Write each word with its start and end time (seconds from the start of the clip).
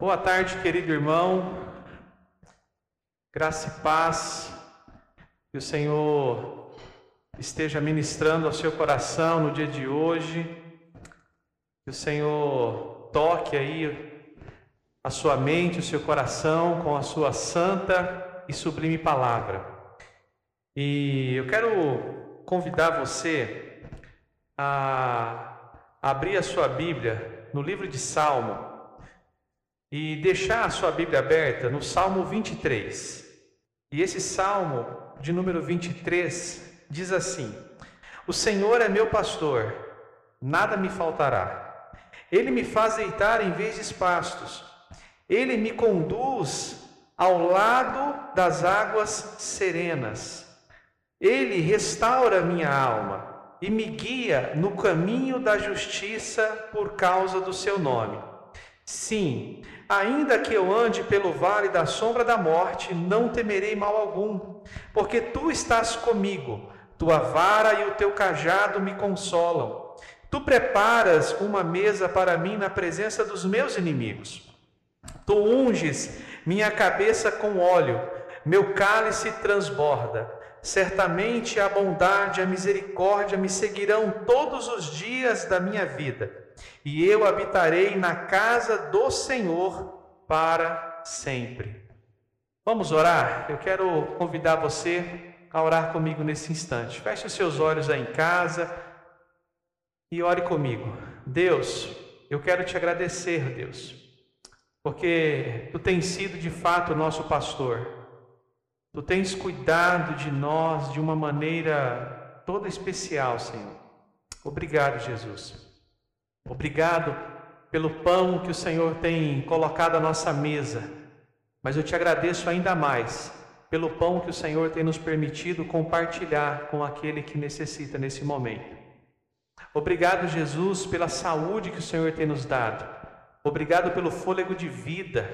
Boa 0.00 0.16
tarde, 0.16 0.56
querido 0.62 0.94
irmão. 0.94 1.58
Graça 3.34 3.68
e 3.68 3.82
paz. 3.82 4.50
Que 5.52 5.58
o 5.58 5.60
Senhor 5.60 6.74
esteja 7.38 7.82
ministrando 7.82 8.46
ao 8.46 8.52
seu 8.54 8.72
coração 8.72 9.40
no 9.40 9.50
dia 9.50 9.66
de 9.66 9.86
hoje. 9.86 10.42
Que 11.84 11.90
o 11.90 11.92
Senhor 11.92 13.10
toque 13.12 13.54
aí 13.54 14.32
a 15.04 15.10
sua 15.10 15.36
mente, 15.36 15.80
o 15.80 15.82
seu 15.82 16.00
coração 16.00 16.80
com 16.80 16.96
a 16.96 17.02
sua 17.02 17.34
santa 17.34 18.42
e 18.48 18.54
sublime 18.54 18.96
palavra. 18.96 19.62
E 20.74 21.34
eu 21.34 21.46
quero 21.46 21.68
convidar 22.46 22.98
você 22.98 23.82
a 24.56 25.76
abrir 26.00 26.38
a 26.38 26.42
sua 26.42 26.68
Bíblia 26.68 27.50
no 27.52 27.60
livro 27.60 27.86
de 27.86 27.98
Salmo 27.98 28.69
e 29.90 30.16
deixar 30.16 30.64
a 30.64 30.70
sua 30.70 30.90
Bíblia 30.92 31.18
aberta 31.18 31.68
no 31.68 31.82
Salmo 31.82 32.24
23. 32.24 33.28
E 33.92 34.02
esse 34.02 34.20
Salmo 34.20 34.86
de 35.20 35.32
número 35.32 35.60
23 35.62 36.84
diz 36.88 37.12
assim: 37.12 37.52
O 38.26 38.32
Senhor 38.32 38.80
é 38.80 38.88
meu 38.88 39.08
pastor, 39.08 39.74
nada 40.40 40.76
me 40.76 40.88
faltará. 40.88 41.92
Ele 42.30 42.50
me 42.50 42.62
faz 42.62 42.96
deitar 42.96 43.44
em 43.44 43.50
verdes 43.50 43.90
pastos. 43.90 44.64
Ele 45.28 45.56
me 45.56 45.72
conduz 45.72 46.88
ao 47.16 47.48
lado 47.48 48.34
das 48.34 48.64
águas 48.64 49.36
serenas. 49.38 50.46
Ele 51.20 51.60
restaura 51.60 52.40
minha 52.40 52.72
alma 52.72 53.28
e 53.60 53.68
me 53.68 53.84
guia 53.84 54.52
no 54.54 54.76
caminho 54.76 55.38
da 55.38 55.58
justiça 55.58 56.44
por 56.72 56.92
causa 56.92 57.40
do 57.40 57.52
seu 57.52 57.78
nome. 57.78 58.18
Sim, 58.86 59.62
Ainda 59.90 60.38
que 60.38 60.54
eu 60.54 60.72
ande 60.72 61.02
pelo 61.02 61.32
vale 61.32 61.68
da 61.68 61.84
sombra 61.84 62.24
da 62.24 62.38
morte, 62.38 62.94
não 62.94 63.28
temerei 63.28 63.74
mal 63.74 63.96
algum, 63.96 64.60
porque 64.94 65.20
tu 65.20 65.50
estás 65.50 65.96
comigo, 65.96 66.70
tua 66.96 67.18
vara 67.18 67.74
e 67.74 67.88
o 67.88 67.94
teu 67.94 68.12
cajado 68.12 68.78
me 68.78 68.94
consolam. 68.94 69.96
Tu 70.30 70.40
preparas 70.42 71.32
uma 71.40 71.64
mesa 71.64 72.08
para 72.08 72.38
mim 72.38 72.56
na 72.56 72.70
presença 72.70 73.24
dos 73.24 73.44
meus 73.44 73.76
inimigos. 73.76 74.48
Tu 75.26 75.34
unges 75.34 76.20
minha 76.46 76.70
cabeça 76.70 77.32
com 77.32 77.58
óleo, 77.58 78.00
meu 78.46 78.72
cálice 78.74 79.32
transborda. 79.42 80.30
Certamente 80.62 81.58
a 81.58 81.68
bondade 81.68 82.40
a 82.42 82.46
misericórdia 82.46 83.38
me 83.38 83.48
seguirão 83.48 84.10
todos 84.26 84.68
os 84.68 84.94
dias 84.96 85.44
da 85.46 85.58
minha 85.58 85.86
vida 85.86 86.40
e 86.84 87.04
eu 87.06 87.26
habitarei 87.26 87.96
na 87.96 88.14
casa 88.14 88.90
do 88.90 89.10
Senhor 89.10 90.24
para 90.26 91.02
sempre. 91.04 91.88
Vamos 92.64 92.92
orar? 92.92 93.46
Eu 93.48 93.58
quero 93.58 94.06
convidar 94.18 94.56
você 94.56 95.34
a 95.52 95.62
orar 95.62 95.92
comigo 95.92 96.22
nesse 96.22 96.52
instante. 96.52 97.00
Feche 97.00 97.26
os 97.26 97.32
seus 97.32 97.58
olhos 97.58 97.90
aí 97.90 98.02
em 98.02 98.12
casa 98.12 98.70
e 100.10 100.22
ore 100.22 100.42
comigo. 100.42 100.96
Deus, 101.26 101.96
eu 102.28 102.40
quero 102.40 102.64
te 102.64 102.76
agradecer, 102.76 103.54
Deus, 103.54 103.94
porque 104.82 105.68
tu 105.72 105.78
tens 105.78 106.06
sido 106.06 106.38
de 106.38 106.50
fato 106.50 106.92
o 106.92 106.96
nosso 106.96 107.24
pastor. 107.24 107.99
Tu 108.92 109.02
tens 109.02 109.34
cuidado 109.34 110.16
de 110.16 110.30
nós 110.30 110.92
de 110.92 110.98
uma 110.98 111.14
maneira 111.14 112.42
toda 112.44 112.66
especial, 112.66 113.38
Senhor. 113.38 113.76
Obrigado, 114.44 114.98
Jesus. 114.98 115.66
Obrigado 116.48 117.14
pelo 117.70 117.90
pão 118.02 118.40
que 118.40 118.50
o 118.50 118.54
Senhor 118.54 118.96
tem 118.96 119.42
colocado 119.42 119.94
à 119.94 120.00
nossa 120.00 120.32
mesa, 120.32 120.82
mas 121.62 121.76
eu 121.76 121.84
te 121.84 121.94
agradeço 121.94 122.50
ainda 122.50 122.74
mais 122.74 123.32
pelo 123.70 123.90
pão 123.90 124.18
que 124.18 124.30
o 124.30 124.34
Senhor 124.34 124.70
tem 124.70 124.82
nos 124.82 124.98
permitido 124.98 125.64
compartilhar 125.64 126.66
com 126.66 126.82
aquele 126.82 127.22
que 127.22 127.38
necessita 127.38 127.96
nesse 127.96 128.24
momento. 128.24 128.76
Obrigado, 129.72 130.26
Jesus, 130.26 130.84
pela 130.84 131.06
saúde 131.06 131.70
que 131.70 131.78
o 131.78 131.82
Senhor 131.82 132.10
tem 132.12 132.26
nos 132.26 132.44
dado. 132.44 132.84
Obrigado 133.44 133.92
pelo 133.92 134.10
fôlego 134.10 134.54
de 134.54 134.68
vida. 134.68 135.30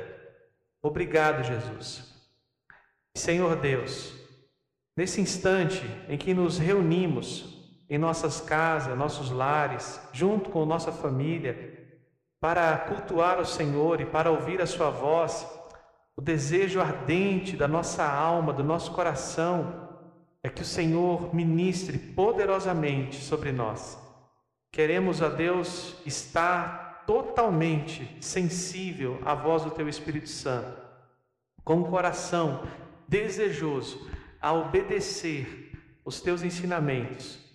Obrigado, 0.83 1.43
Jesus. 1.43 2.16
Senhor 3.17 3.57
Deus, 3.57 4.15
nesse 4.97 5.21
instante 5.21 5.83
em 6.09 6.19
que 6.19 6.35
nos 6.35 6.59
reunimos 6.59 7.57
em 7.89 7.99
nossas 7.99 8.41
casas, 8.41 8.97
nossos 8.97 9.31
lares, 9.31 10.01
junto 10.13 10.51
com 10.51 10.65
nossa 10.67 10.93
família, 10.93 11.77
para 12.41 12.77
cultuar 12.77 13.41
o 13.41 13.45
Senhor 13.45 14.01
e 14.01 14.07
para 14.07 14.31
ouvir 14.31 14.61
a 14.61 14.67
Sua 14.67 14.91
voz, 14.91 15.47
o 16.17 16.21
desejo 16.21 16.81
ardente 16.81 17.57
da 17.57 17.69
nossa 17.69 18.05
alma, 18.05 18.53
do 18.53 18.65
nosso 18.65 18.93
coração, 18.93 19.89
é 20.43 20.49
que 20.49 20.63
o 20.63 20.67
Senhor 20.67 21.35
ministre 21.35 21.99
poderosamente 21.99 23.17
sobre 23.17 23.53
nós. 23.53 23.99
Queremos 24.73 25.23
a 25.23 25.29
Deus 25.29 25.97
estar 26.05 27.05
totalmente 27.07 28.17
sensível 28.21 29.21
à 29.25 29.35
voz 29.35 29.63
do 29.63 29.71
Teu 29.71 29.89
Espírito 29.89 30.29
Santo, 30.29 30.81
com 31.65 31.81
o 31.81 31.91
coração 31.91 32.63
desejoso 33.09 34.11
a 34.41 34.53
obedecer 34.53 35.73
os 36.05 36.21
Teus 36.21 36.43
ensinamentos 36.43 37.47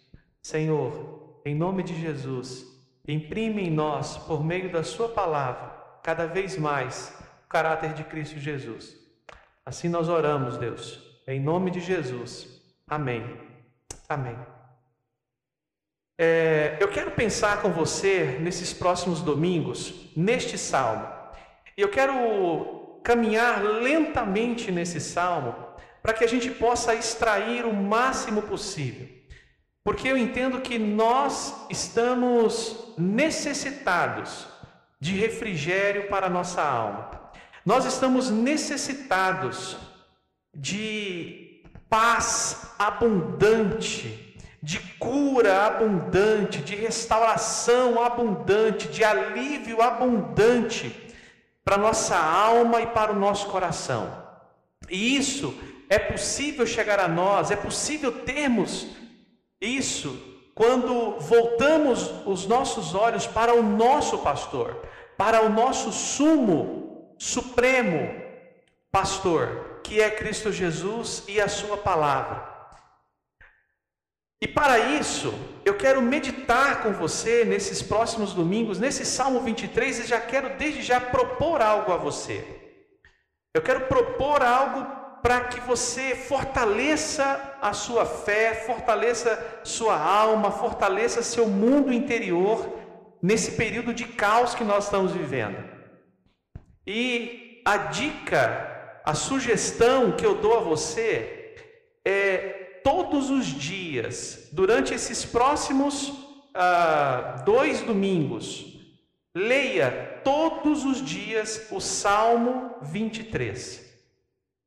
Senhor, 0.41 1.39
em 1.45 1.53
nome 1.53 1.83
de 1.83 1.99
Jesus, 1.99 2.65
imprime 3.07 3.67
em 3.67 3.71
nós, 3.71 4.17
por 4.17 4.43
meio 4.43 4.71
da 4.71 4.83
Sua 4.83 5.07
palavra, 5.07 5.71
cada 6.01 6.25
vez 6.25 6.57
mais 6.57 7.15
o 7.45 7.47
caráter 7.47 7.93
de 7.93 8.03
Cristo 8.03 8.39
Jesus. 8.39 8.97
Assim 9.63 9.87
nós 9.87 10.09
oramos, 10.09 10.57
Deus, 10.57 10.99
em 11.27 11.39
nome 11.39 11.69
de 11.69 11.79
Jesus. 11.79 12.59
Amém. 12.87 13.23
Amém. 14.09 14.35
É, 16.17 16.77
eu 16.79 16.87
quero 16.87 17.11
pensar 17.11 17.61
com 17.61 17.71
você 17.71 18.39
nesses 18.41 18.73
próximos 18.73 19.21
domingos, 19.21 20.11
neste 20.17 20.57
salmo. 20.57 21.07
E 21.77 21.81
eu 21.81 21.89
quero 21.89 22.80
caminhar 23.03 23.63
lentamente 23.63 24.71
nesse 24.71 24.99
salmo 24.99 25.55
para 26.01 26.13
que 26.13 26.23
a 26.23 26.27
gente 26.27 26.49
possa 26.49 26.95
extrair 26.95 27.65
o 27.65 27.73
máximo 27.73 28.41
possível. 28.41 29.07
Porque 29.83 30.07
eu 30.07 30.17
entendo 30.17 30.61
que 30.61 30.77
nós 30.77 31.65
estamos 31.69 32.93
necessitados 32.97 34.47
de 34.99 35.15
refrigério 35.15 36.07
para 36.07 36.27
a 36.27 36.29
nossa 36.29 36.61
alma. 36.61 37.31
Nós 37.65 37.85
estamos 37.85 38.29
necessitados 38.29 39.77
de 40.53 41.63
paz 41.89 42.73
abundante, 42.77 44.35
de 44.61 44.79
cura 44.99 45.65
abundante, 45.65 46.59
de 46.59 46.75
restauração 46.75 48.03
abundante, 48.03 48.87
de 48.87 49.03
alívio 49.03 49.81
abundante 49.81 51.00
para 51.63 51.77
nossa 51.77 52.17
alma 52.17 52.81
e 52.81 52.87
para 52.87 53.11
o 53.11 53.19
nosso 53.19 53.47
coração. 53.47 54.21
E 54.89 55.15
isso 55.15 55.53
é 55.89 55.99
possível 55.99 56.65
chegar 56.65 56.99
a 56.99 57.07
nós, 57.07 57.51
é 57.51 57.55
possível 57.55 58.11
termos 58.23 58.87
isso 59.59 60.19
quando 60.55 61.19
voltamos 61.19 62.11
os 62.25 62.45
nossos 62.45 62.93
olhos 62.93 63.25
para 63.25 63.53
o 63.53 63.63
nosso 63.63 64.17
pastor, 64.19 64.75
para 65.17 65.43
o 65.43 65.49
nosso 65.49 65.91
sumo, 65.91 67.15
supremo 67.17 68.21
pastor, 68.91 69.79
que 69.83 70.01
é 70.01 70.09
Cristo 70.09 70.51
Jesus 70.51 71.23
e 71.27 71.39
a 71.39 71.47
Sua 71.47 71.77
palavra. 71.77 72.50
E 74.41 74.47
para 74.47 74.79
isso, 74.79 75.31
eu 75.63 75.75
quero 75.75 76.01
meditar 76.01 76.81
com 76.81 76.91
você 76.93 77.45
nesses 77.45 77.83
próximos 77.83 78.33
domingos, 78.33 78.79
nesse 78.79 79.05
Salmo 79.05 79.39
23, 79.41 79.99
e 79.99 80.07
já 80.07 80.19
quero 80.19 80.57
desde 80.57 80.81
já 80.81 80.99
propor 80.99 81.61
algo 81.61 81.91
a 81.91 81.97
você. 81.97 82.43
Eu 83.53 83.61
quero 83.61 83.81
propor 83.81 84.41
algo 84.41 84.83
para 85.21 85.41
que 85.41 85.59
você 85.59 86.15
fortaleça 86.15 87.59
a 87.61 87.73
sua 87.73 88.03
fé, 88.05 88.55
fortaleça 88.65 89.61
sua 89.63 89.95
alma, 89.95 90.49
fortaleça 90.49 91.21
seu 91.21 91.45
mundo 91.47 91.93
interior 91.93 92.67
nesse 93.21 93.51
período 93.51 93.93
de 93.93 94.05
caos 94.05 94.55
que 94.55 94.63
nós 94.63 94.85
estamos 94.85 95.11
vivendo. 95.11 95.63
E 96.87 97.61
a 97.63 97.77
dica, 97.77 99.01
a 99.05 99.13
sugestão 99.13 100.13
que 100.13 100.25
eu 100.25 100.33
dou 100.33 100.57
a 100.57 100.61
você 100.61 101.55
é 102.03 102.60
todos 102.83 103.29
os 103.29 103.45
dias, 103.45 104.49
durante 104.51 104.93
esses 104.93 105.23
próximos 105.25 106.11
ah, 106.53 107.43
dois 107.45 107.81
domingos, 107.81 108.65
leia 109.35 110.21
todos 110.23 110.83
os 110.83 111.03
dias 111.03 111.67
o 111.71 111.79
Salmo 111.79 112.75
23. 112.81 113.89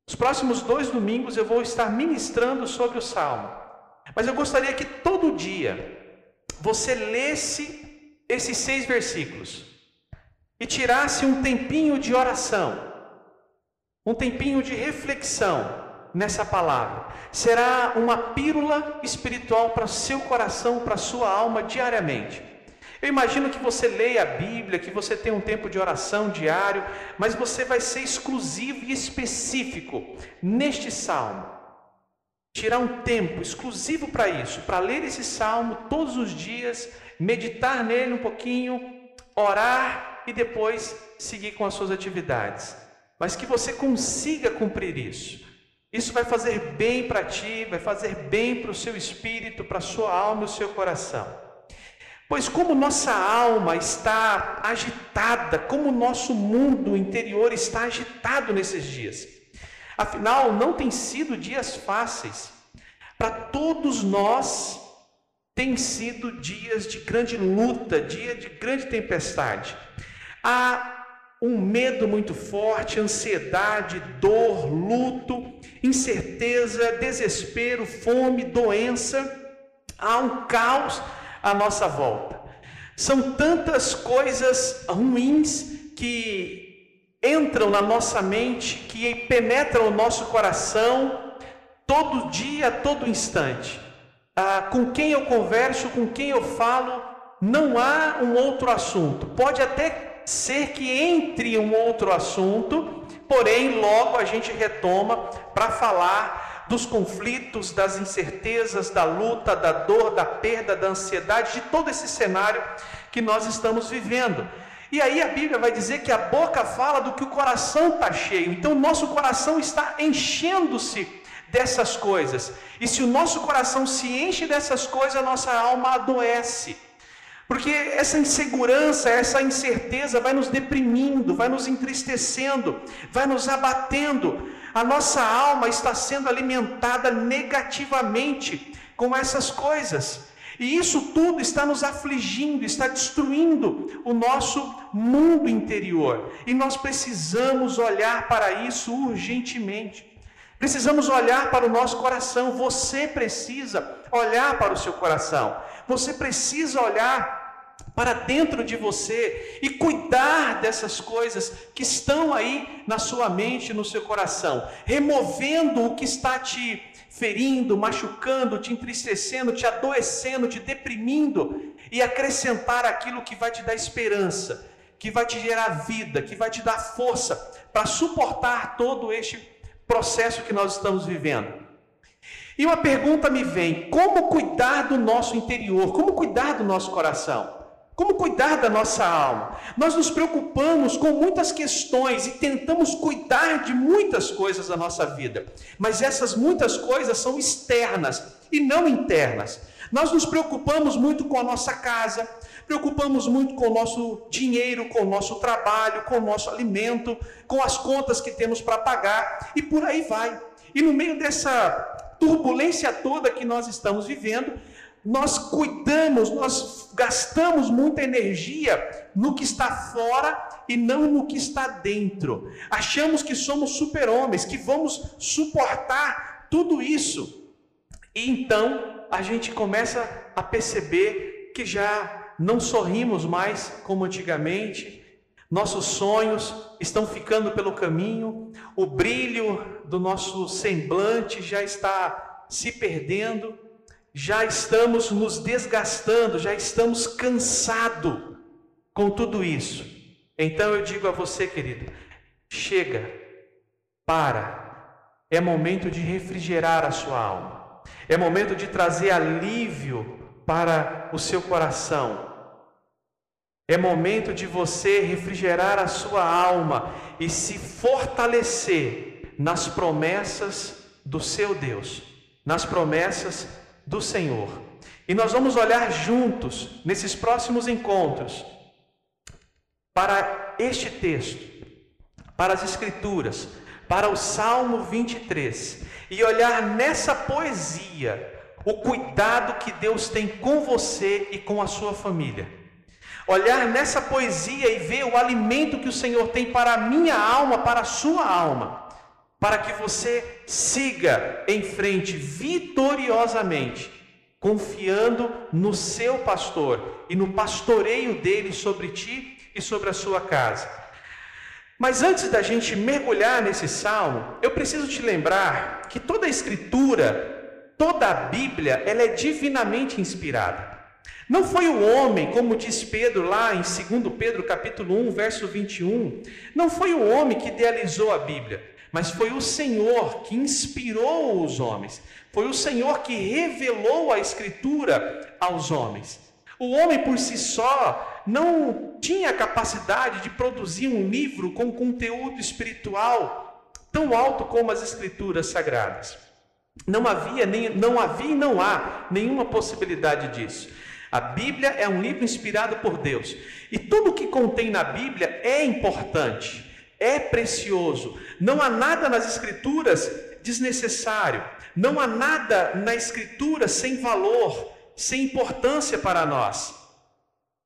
Os 0.07 0.15
próximos 0.15 0.61
dois 0.61 0.89
domingos 0.89 1.35
eu 1.35 1.45
vou 1.45 1.61
estar 1.61 1.91
ministrando 1.91 2.67
sobre 2.67 2.97
o 2.97 3.01
Salmo. 3.01 3.49
Mas 4.15 4.27
eu 4.27 4.33
gostaria 4.33 4.73
que 4.73 4.85
todo 4.85 5.35
dia 5.35 5.73
você 6.61 6.93
lesse 6.93 8.17
esses 8.27 8.57
seis 8.57 8.85
versículos. 8.85 9.73
e 10.57 10.65
tirasse 10.65 11.25
um 11.25 11.43
tempinho 11.43 11.99
de 11.99 12.15
oração, 12.15 12.79
um 14.05 14.13
tempinho 14.13 14.63
de 14.63 14.73
reflexão 14.73 15.84
nessa 16.15 16.45
palavra, 16.45 17.07
será 17.29 17.93
uma 17.97 18.17
pílula 18.17 19.01
espiritual 19.03 19.71
para 19.71 19.85
seu 19.85 20.21
coração, 20.21 20.79
para 20.79 20.95
sua 20.95 21.29
alma 21.29 21.61
diariamente. 21.61 22.41
Eu 23.01 23.09
imagino 23.09 23.49
que 23.49 23.59
você 23.59 23.89
leia 23.89 24.21
a 24.21 24.25
Bíblia, 24.25 24.79
que 24.79 24.89
você 24.89 25.17
tenha 25.17 25.35
um 25.35 25.41
tempo 25.41 25.69
de 25.69 25.77
oração 25.77 26.29
diário, 26.29 26.81
mas 27.17 27.35
você 27.35 27.65
vai 27.65 27.81
ser 27.81 27.99
exclusivo 27.99 28.85
e 28.85 28.93
específico 28.93 30.15
neste 30.41 30.89
salmo. 30.89 31.45
Tirar 32.53 32.79
um 32.79 33.01
tempo 33.01 33.41
exclusivo 33.41 34.07
para 34.07 34.29
isso, 34.29 34.61
para 34.61 34.79
ler 34.79 35.03
esse 35.03 35.23
salmo 35.23 35.77
todos 35.89 36.15
os 36.15 36.31
dias, 36.31 36.89
meditar 37.19 37.83
nele 37.83 38.13
um 38.13 38.19
pouquinho, 38.19 39.03
orar 39.35 40.23
e 40.25 40.31
depois 40.31 40.97
seguir 41.19 41.51
com 41.51 41.65
as 41.65 41.73
suas 41.73 41.91
atividades. 41.91 42.75
Mas 43.19 43.35
que 43.35 43.45
você 43.45 43.73
consiga 43.73 44.49
cumprir 44.49 44.97
isso. 44.97 45.44
Isso 45.95 46.11
vai 46.11 46.25
fazer 46.25 46.59
bem 46.73 47.07
para 47.07 47.23
ti, 47.23 47.65
vai 47.69 47.79
fazer 47.79 48.13
bem 48.29 48.61
para 48.61 48.71
o 48.71 48.75
seu 48.75 48.97
espírito, 48.97 49.63
para 49.63 49.77
a 49.77 49.81
sua 49.93 50.11
alma 50.11 50.41
e 50.41 50.45
o 50.45 50.49
seu 50.49 50.69
coração. 50.69 51.25
Pois, 52.27 52.49
como 52.49 52.75
nossa 52.75 53.13
alma 53.13 53.77
está 53.77 54.59
agitada, 54.61 55.57
como 55.57 55.87
o 55.87 55.97
nosso 56.05 56.33
mundo 56.33 56.97
interior 56.97 57.53
está 57.53 57.83
agitado 57.83 58.51
nesses 58.51 58.83
dias. 58.83 59.25
Afinal, 59.97 60.51
não 60.51 60.73
tem 60.73 60.91
sido 60.91 61.37
dias 61.37 61.77
fáceis. 61.77 62.51
Para 63.17 63.31
todos 63.31 64.03
nós, 64.03 64.77
tem 65.53 65.77
sido 65.77 66.41
dias 66.41 66.87
de 66.87 66.99
grande 66.99 67.37
luta, 67.37 68.01
dia 68.01 68.35
de 68.35 68.49
grande 68.49 68.87
tempestade. 68.87 69.77
Há 70.43 70.94
um 71.45 71.59
medo 71.61 72.07
muito 72.07 72.33
forte, 72.33 72.99
ansiedade, 72.99 73.99
dor, 74.19 74.65
luto, 74.65 75.45
incerteza, 75.83 76.93
desespero, 76.93 77.85
fome, 77.85 78.43
doença. 78.43 79.43
Há 79.97 80.17
um 80.17 80.45
caos 80.47 80.99
à 81.43 81.53
nossa 81.53 81.87
volta. 81.87 82.41
São 82.97 83.33
tantas 83.33 83.93
coisas 83.93 84.85
ruins 84.89 85.91
que 85.95 86.65
entram 87.23 87.69
na 87.69 87.81
nossa 87.81 88.21
mente, 88.21 88.77
que 88.89 89.13
penetram 89.13 89.87
o 89.87 89.91
nosso 89.91 90.25
coração 90.25 91.35
todo 91.85 92.31
dia, 92.31 92.71
todo 92.71 93.07
instante. 93.07 93.79
Ah, 94.35 94.67
com 94.71 94.91
quem 94.91 95.11
eu 95.11 95.25
converso, 95.25 95.89
com 95.89 96.07
quem 96.07 96.29
eu 96.29 96.41
falo, 96.41 97.01
não 97.39 97.77
há 97.77 98.17
um 98.21 98.33
outro 98.33 98.71
assunto. 98.71 99.27
Pode 99.27 99.61
até 99.61 100.14
ser 100.25 100.69
que 100.69 100.89
entre 100.89 101.57
um 101.57 101.73
outro 101.73 102.11
assunto, 102.11 103.03
porém 103.27 103.79
logo 103.79 104.17
a 104.17 104.25
gente 104.25 104.51
retoma 104.51 105.17
para 105.53 105.71
falar 105.71 106.65
dos 106.67 106.85
conflitos, 106.85 107.71
das 107.71 107.97
incertezas, 107.97 108.89
da 108.89 109.03
luta, 109.03 109.55
da 109.55 109.71
dor, 109.71 110.11
da 110.11 110.25
perda, 110.25 110.75
da 110.75 110.87
ansiedade, 110.87 111.53
de 111.53 111.61
todo 111.61 111.89
esse 111.89 112.07
cenário 112.07 112.61
que 113.11 113.21
nós 113.21 113.45
estamos 113.45 113.89
vivendo. 113.89 114.47
E 114.91 115.01
aí 115.01 115.21
a 115.21 115.27
Bíblia 115.27 115.59
vai 115.59 115.71
dizer 115.71 116.01
que 116.01 116.11
a 116.11 116.17
boca 116.17 116.63
fala 116.63 117.01
do 117.01 117.13
que 117.13 117.23
o 117.23 117.27
coração 117.27 117.95
está 117.95 118.11
cheio. 118.11 118.51
Então 118.51 118.71
o 118.71 118.79
nosso 118.79 119.07
coração 119.07 119.59
está 119.59 119.95
enchendo-se 119.99 121.07
dessas 121.49 121.95
coisas. 121.95 122.51
E 122.79 122.87
se 122.87 123.03
o 123.03 123.07
nosso 123.07 123.41
coração 123.41 123.85
se 123.85 124.07
enche 124.07 124.45
dessas 124.45 124.87
coisas, 124.87 125.15
a 125.15 125.21
nossa 125.21 125.51
alma 125.51 125.95
adoece. 125.95 126.77
Porque 127.47 127.69
essa 127.69 128.17
insegurança, 128.17 129.09
essa 129.09 129.41
incerteza 129.41 130.19
vai 130.19 130.33
nos 130.33 130.47
deprimindo, 130.47 131.35
vai 131.35 131.47
nos 131.47 131.67
entristecendo, 131.67 132.81
vai 133.11 133.27
nos 133.27 133.47
abatendo. 133.47 134.49
A 134.73 134.83
nossa 134.83 135.21
alma 135.21 135.67
está 135.69 135.93
sendo 135.93 136.27
alimentada 136.27 137.11
negativamente 137.11 138.73
com 138.97 139.15
essas 139.15 139.51
coisas. 139.51 140.25
E 140.59 140.77
isso 140.77 141.11
tudo 141.13 141.39
está 141.39 141.65
nos 141.65 141.83
afligindo, 141.83 142.65
está 142.65 142.87
destruindo 142.87 144.01
o 144.05 144.13
nosso 144.13 144.73
mundo 144.93 145.49
interior. 145.49 146.31
E 146.47 146.53
nós 146.53 146.77
precisamos 146.77 147.77
olhar 147.77 148.27
para 148.27 148.63
isso 148.63 148.93
urgentemente. 148.93 150.15
Precisamos 150.57 151.09
olhar 151.09 151.51
para 151.51 151.65
o 151.65 151.69
nosso 151.69 151.97
coração. 151.97 152.53
Você 152.53 153.07
precisa 153.07 153.97
olhar 154.11 154.57
para 154.57 154.73
o 154.73 154.77
seu 154.77 154.93
coração. 154.93 155.57
Você 155.87 156.13
precisa 156.13 156.81
olhar 156.81 157.34
para 157.95 158.13
dentro 158.13 158.63
de 158.63 158.75
você 158.75 159.59
e 159.61 159.69
cuidar 159.69 160.59
dessas 160.61 160.99
coisas 160.99 161.53
que 161.73 161.83
estão 161.83 162.33
aí 162.33 162.83
na 162.85 162.99
sua 162.99 163.29
mente, 163.29 163.73
no 163.73 163.85
seu 163.85 164.01
coração, 164.01 164.67
removendo 164.85 165.85
o 165.85 165.95
que 165.95 166.03
está 166.03 166.37
te 166.37 166.83
ferindo, 167.09 167.77
machucando, 167.77 168.59
te 168.59 168.73
entristecendo, 168.73 169.53
te 169.53 169.65
adoecendo, 169.65 170.49
te 170.49 170.59
deprimindo 170.59 171.73
e 171.89 172.01
acrescentar 172.01 172.85
aquilo 172.85 173.21
que 173.21 173.35
vai 173.35 173.49
te 173.49 173.63
dar 173.63 173.73
esperança, 173.73 174.69
que 174.99 175.09
vai 175.09 175.25
te 175.25 175.39
gerar 175.39 175.85
vida, 175.85 176.21
que 176.21 176.35
vai 176.35 176.49
te 176.49 176.61
dar 176.61 176.77
força 176.77 177.35
para 177.71 177.85
suportar 177.85 178.75
todo 178.75 179.13
este 179.13 179.37
processo 179.87 180.41
que 180.41 180.53
nós 180.53 180.75
estamos 180.75 181.05
vivendo. 181.05 181.65
E 182.57 182.65
uma 182.65 182.77
pergunta 182.77 183.29
me 183.29 183.43
vem: 183.43 183.89
como 183.89 184.27
cuidar 184.27 184.89
do 184.89 184.97
nosso 184.97 185.37
interior? 185.37 185.93
Como 185.93 186.13
cuidar 186.13 186.57
do 186.57 186.63
nosso 186.63 186.91
coração? 186.91 187.64
Como 187.95 188.15
cuidar 188.15 188.57
da 188.57 188.69
nossa 188.69 189.05
alma? 189.05 189.57
Nós 189.77 189.95
nos 189.95 190.09
preocupamos 190.09 190.97
com 190.97 191.11
muitas 191.11 191.53
questões 191.53 192.27
e 192.27 192.31
tentamos 192.31 192.93
cuidar 192.93 193.63
de 193.63 193.73
muitas 193.73 194.29
coisas 194.31 194.67
da 194.67 194.75
nossa 194.75 195.05
vida, 195.05 195.45
mas 195.77 196.01
essas 196.01 196.35
muitas 196.35 196.77
coisas 196.77 197.17
são 197.17 197.39
externas 197.39 198.21
e 198.51 198.59
não 198.59 198.85
internas. 198.85 199.61
Nós 199.93 200.11
nos 200.11 200.25
preocupamos 200.25 200.97
muito 200.97 201.23
com 201.23 201.39
a 201.39 201.43
nossa 201.43 201.71
casa, 201.71 202.27
preocupamos 202.67 203.27
muito 203.29 203.55
com 203.55 203.69
o 203.69 203.73
nosso 203.73 204.27
dinheiro, 204.29 204.89
com 204.89 205.03
o 205.03 205.09
nosso 205.09 205.35
trabalho, 205.35 206.03
com 206.03 206.17
o 206.17 206.21
nosso 206.21 206.49
alimento, 206.49 207.15
com 207.47 207.63
as 207.63 207.77
contas 207.77 208.19
que 208.19 208.31
temos 208.31 208.59
para 208.59 208.79
pagar 208.79 209.53
e 209.55 209.61
por 209.61 209.85
aí 209.85 210.01
vai. 210.01 210.37
E 210.73 210.81
no 210.81 210.91
meio 210.91 211.17
dessa 211.17 211.69
turbulência 212.19 212.91
toda 212.91 213.29
que 213.29 213.45
nós 213.45 213.67
estamos 213.67 214.05
vivendo, 214.05 214.53
nós 215.05 215.37
cuidamos, 215.37 216.31
nós 216.31 216.89
gastamos 216.95 217.69
muita 217.69 218.01
energia 218.01 219.09
no 219.15 219.35
que 219.35 219.43
está 219.43 219.69
fora 219.93 220.63
e 220.67 220.75
não 220.75 221.01
no 221.01 221.27
que 221.27 221.37
está 221.37 221.67
dentro. 221.67 222.51
Achamos 222.71 223.21
que 223.21 223.35
somos 223.35 223.77
super-homens, 223.77 224.45
que 224.45 224.57
vamos 224.57 225.15
suportar 225.19 226.47
tudo 226.49 226.81
isso. 226.81 227.53
E 228.15 228.29
então 228.29 229.05
a 229.11 229.21
gente 229.21 229.51
começa 229.51 230.31
a 230.35 230.41
perceber 230.41 231.51
que 231.53 231.63
já 231.63 232.33
não 232.39 232.59
sorrimos 232.59 233.25
mais 233.25 233.71
como 233.83 234.05
antigamente, 234.05 235.03
nossos 235.51 235.85
sonhos 235.85 236.53
estão 236.81 237.05
ficando 237.05 237.51
pelo 237.51 237.73
caminho, 237.73 238.51
o 238.75 238.87
brilho 238.87 239.63
do 239.85 239.99
nosso 239.99 240.49
semblante 240.49 241.43
já 241.43 241.61
está 241.61 242.45
se 242.49 242.71
perdendo 242.71 243.64
já 244.17 244.45
estamos 244.45 245.11
nos 245.11 245.39
desgastando, 245.39 246.39
já 246.39 246.53
estamos 246.53 247.05
cansados 247.05 248.17
com 248.93 249.09
tudo 249.09 249.43
isso. 249.43 249.85
Então 250.37 250.73
eu 250.73 250.83
digo 250.83 251.05
a 251.05 251.11
você, 251.11 251.45
querido, 251.45 251.91
chega, 252.47 253.11
para. 254.05 254.63
É 255.29 255.41
momento 255.41 255.91
de 255.91 255.99
refrigerar 255.99 256.85
a 256.85 256.91
sua 256.91 257.19
alma. 257.19 257.81
É 258.07 258.15
momento 258.15 258.55
de 258.55 258.67
trazer 258.67 259.11
alívio 259.11 260.17
para 260.45 261.09
o 261.11 261.19
seu 261.19 261.41
coração. 261.41 262.33
É 263.67 263.77
momento 263.77 264.33
de 264.33 264.47
você 264.47 265.01
refrigerar 265.01 265.77
a 265.77 265.87
sua 265.87 266.23
alma 266.23 266.95
e 267.19 267.29
se 267.29 267.59
fortalecer 267.59 269.33
nas 269.37 269.67
promessas 269.67 270.85
do 271.03 271.19
seu 271.19 271.53
Deus, 271.53 272.01
nas 272.45 272.63
promessas 272.63 273.64
do 273.85 274.01
Senhor. 274.01 274.49
E 275.07 275.13
nós 275.13 275.31
vamos 275.31 275.55
olhar 275.55 275.91
juntos, 275.91 276.81
nesses 276.83 277.13
próximos 277.13 277.67
encontros, 277.67 278.43
para 279.93 280.55
este 280.57 280.89
texto, 280.89 281.39
para 282.35 282.53
as 282.53 282.63
Escrituras, 282.63 283.47
para 283.87 284.09
o 284.09 284.15
Salmo 284.15 284.83
23, 284.83 285.83
e 286.09 286.23
olhar 286.23 286.63
nessa 286.63 287.13
poesia 287.13 288.33
o 288.65 288.73
cuidado 288.75 289.59
que 289.59 289.71
Deus 289.73 290.09
tem 290.09 290.27
com 290.27 290.61
você 290.61 291.27
e 291.31 291.37
com 291.37 291.61
a 291.61 291.67
sua 291.67 291.93
família. 291.93 292.47
Olhar 293.27 293.67
nessa 293.67 294.01
poesia 294.01 294.71
e 294.71 294.79
ver 294.79 295.03
o 295.03 295.15
alimento 295.15 295.79
que 295.79 295.89
o 295.89 295.93
Senhor 295.93 296.29
tem 296.29 296.51
para 296.51 296.73
a 296.73 296.77
minha 296.77 297.15
alma, 297.15 297.59
para 297.59 297.81
a 297.81 297.85
sua 297.85 298.25
alma 298.25 298.84
para 299.45 299.59
que 299.59 299.73
você 299.73 300.41
siga 300.47 301.43
em 301.47 301.61
frente 301.61 302.17
vitoriosamente, 302.17 303.91
confiando 304.39 305.31
no 305.53 305.71
seu 305.71 306.17
pastor 306.17 307.05
e 307.07 307.15
no 307.15 307.31
pastoreio 307.31 308.19
dele 308.23 308.51
sobre 308.51 308.87
ti 308.87 309.37
e 309.53 309.61
sobre 309.61 309.91
a 309.91 309.93
sua 309.93 310.19
casa. 310.19 310.67
Mas 311.77 312.01
antes 312.01 312.27
da 312.27 312.41
gente 312.41 312.75
mergulhar 312.75 313.43
nesse 313.43 313.67
salmo, 313.67 314.35
eu 314.41 314.49
preciso 314.49 314.87
te 314.87 315.03
lembrar 315.03 315.89
que 315.89 315.99
toda 315.99 316.25
a 316.25 316.29
escritura, 316.29 317.71
toda 317.77 318.09
a 318.09 318.13
Bíblia, 318.15 318.81
ela 318.83 319.03
é 319.03 319.09
divinamente 319.09 320.01
inspirada. 320.01 320.75
Não 321.29 321.43
foi 321.43 321.67
o 321.67 321.87
homem, 321.87 322.31
como 322.31 322.55
diz 322.55 322.83
Pedro 322.83 323.27
lá 323.27 323.53
em 323.53 323.61
2 323.61 324.11
Pedro 324.17 324.41
capítulo 324.41 324.99
1, 325.07 325.11
verso 325.11 325.47
21, 325.47 326.23
não 326.55 326.67
foi 326.67 326.95
o 326.95 327.07
homem 327.07 327.37
que 327.37 327.49
idealizou 327.49 328.11
a 328.11 328.17
Bíblia, 328.17 328.73
mas 328.95 329.11
foi 329.11 329.33
o 329.33 329.41
Senhor 329.41 330.21
que 330.21 330.33
inspirou 330.33 331.43
os 331.43 331.59
homens. 331.59 332.01
Foi 332.31 332.47
o 332.47 332.53
Senhor 332.53 332.99
que 332.99 333.13
revelou 333.13 334.09
a 334.09 334.19
escritura 334.19 335.35
aos 335.37 335.69
homens. 335.69 336.17
O 336.57 336.71
homem 336.71 336.99
por 336.99 337.19
si 337.19 337.37
só 337.37 338.23
não 338.25 338.95
tinha 339.01 339.33
capacidade 339.33 340.21
de 340.21 340.29
produzir 340.29 340.87
um 340.87 341.09
livro 341.09 341.51
com 341.51 341.73
conteúdo 341.73 342.39
espiritual 342.39 343.69
tão 343.91 344.15
alto 344.15 344.45
como 344.45 344.71
as 344.71 344.81
escrituras 344.81 345.47
sagradas. 345.47 346.17
Não 346.87 347.05
havia, 347.05 347.45
nem, 347.45 347.75
não 347.75 347.99
havia 347.99 348.31
e 348.31 348.33
não 348.33 348.61
há 348.61 349.07
nenhuma 349.11 349.43
possibilidade 349.43 350.39
disso. 350.39 350.69
A 351.11 351.19
Bíblia 351.19 351.67
é 351.67 351.89
um 351.89 352.01
livro 352.01 352.23
inspirado 352.23 352.77
por 352.77 352.97
Deus. 352.97 353.35
E 353.69 353.77
tudo 353.77 354.13
que 354.13 354.27
contém 354.27 354.69
na 354.69 354.85
Bíblia 354.85 355.41
é 355.43 355.65
importante, 355.65 356.64
é 356.99 357.19
precioso. 357.19 358.19
Não 358.39 358.61
há 358.61 358.69
nada 358.69 359.09
nas 359.09 359.27
Escrituras 359.27 360.09
desnecessário. 360.41 361.43
Não 361.75 361.99
há 361.99 362.07
nada 362.07 362.73
na 362.75 362.95
Escritura 362.95 363.67
sem 363.67 363.99
valor, 364.01 364.71
sem 364.95 365.23
importância 365.23 365.97
para 365.97 366.25
nós. 366.25 366.73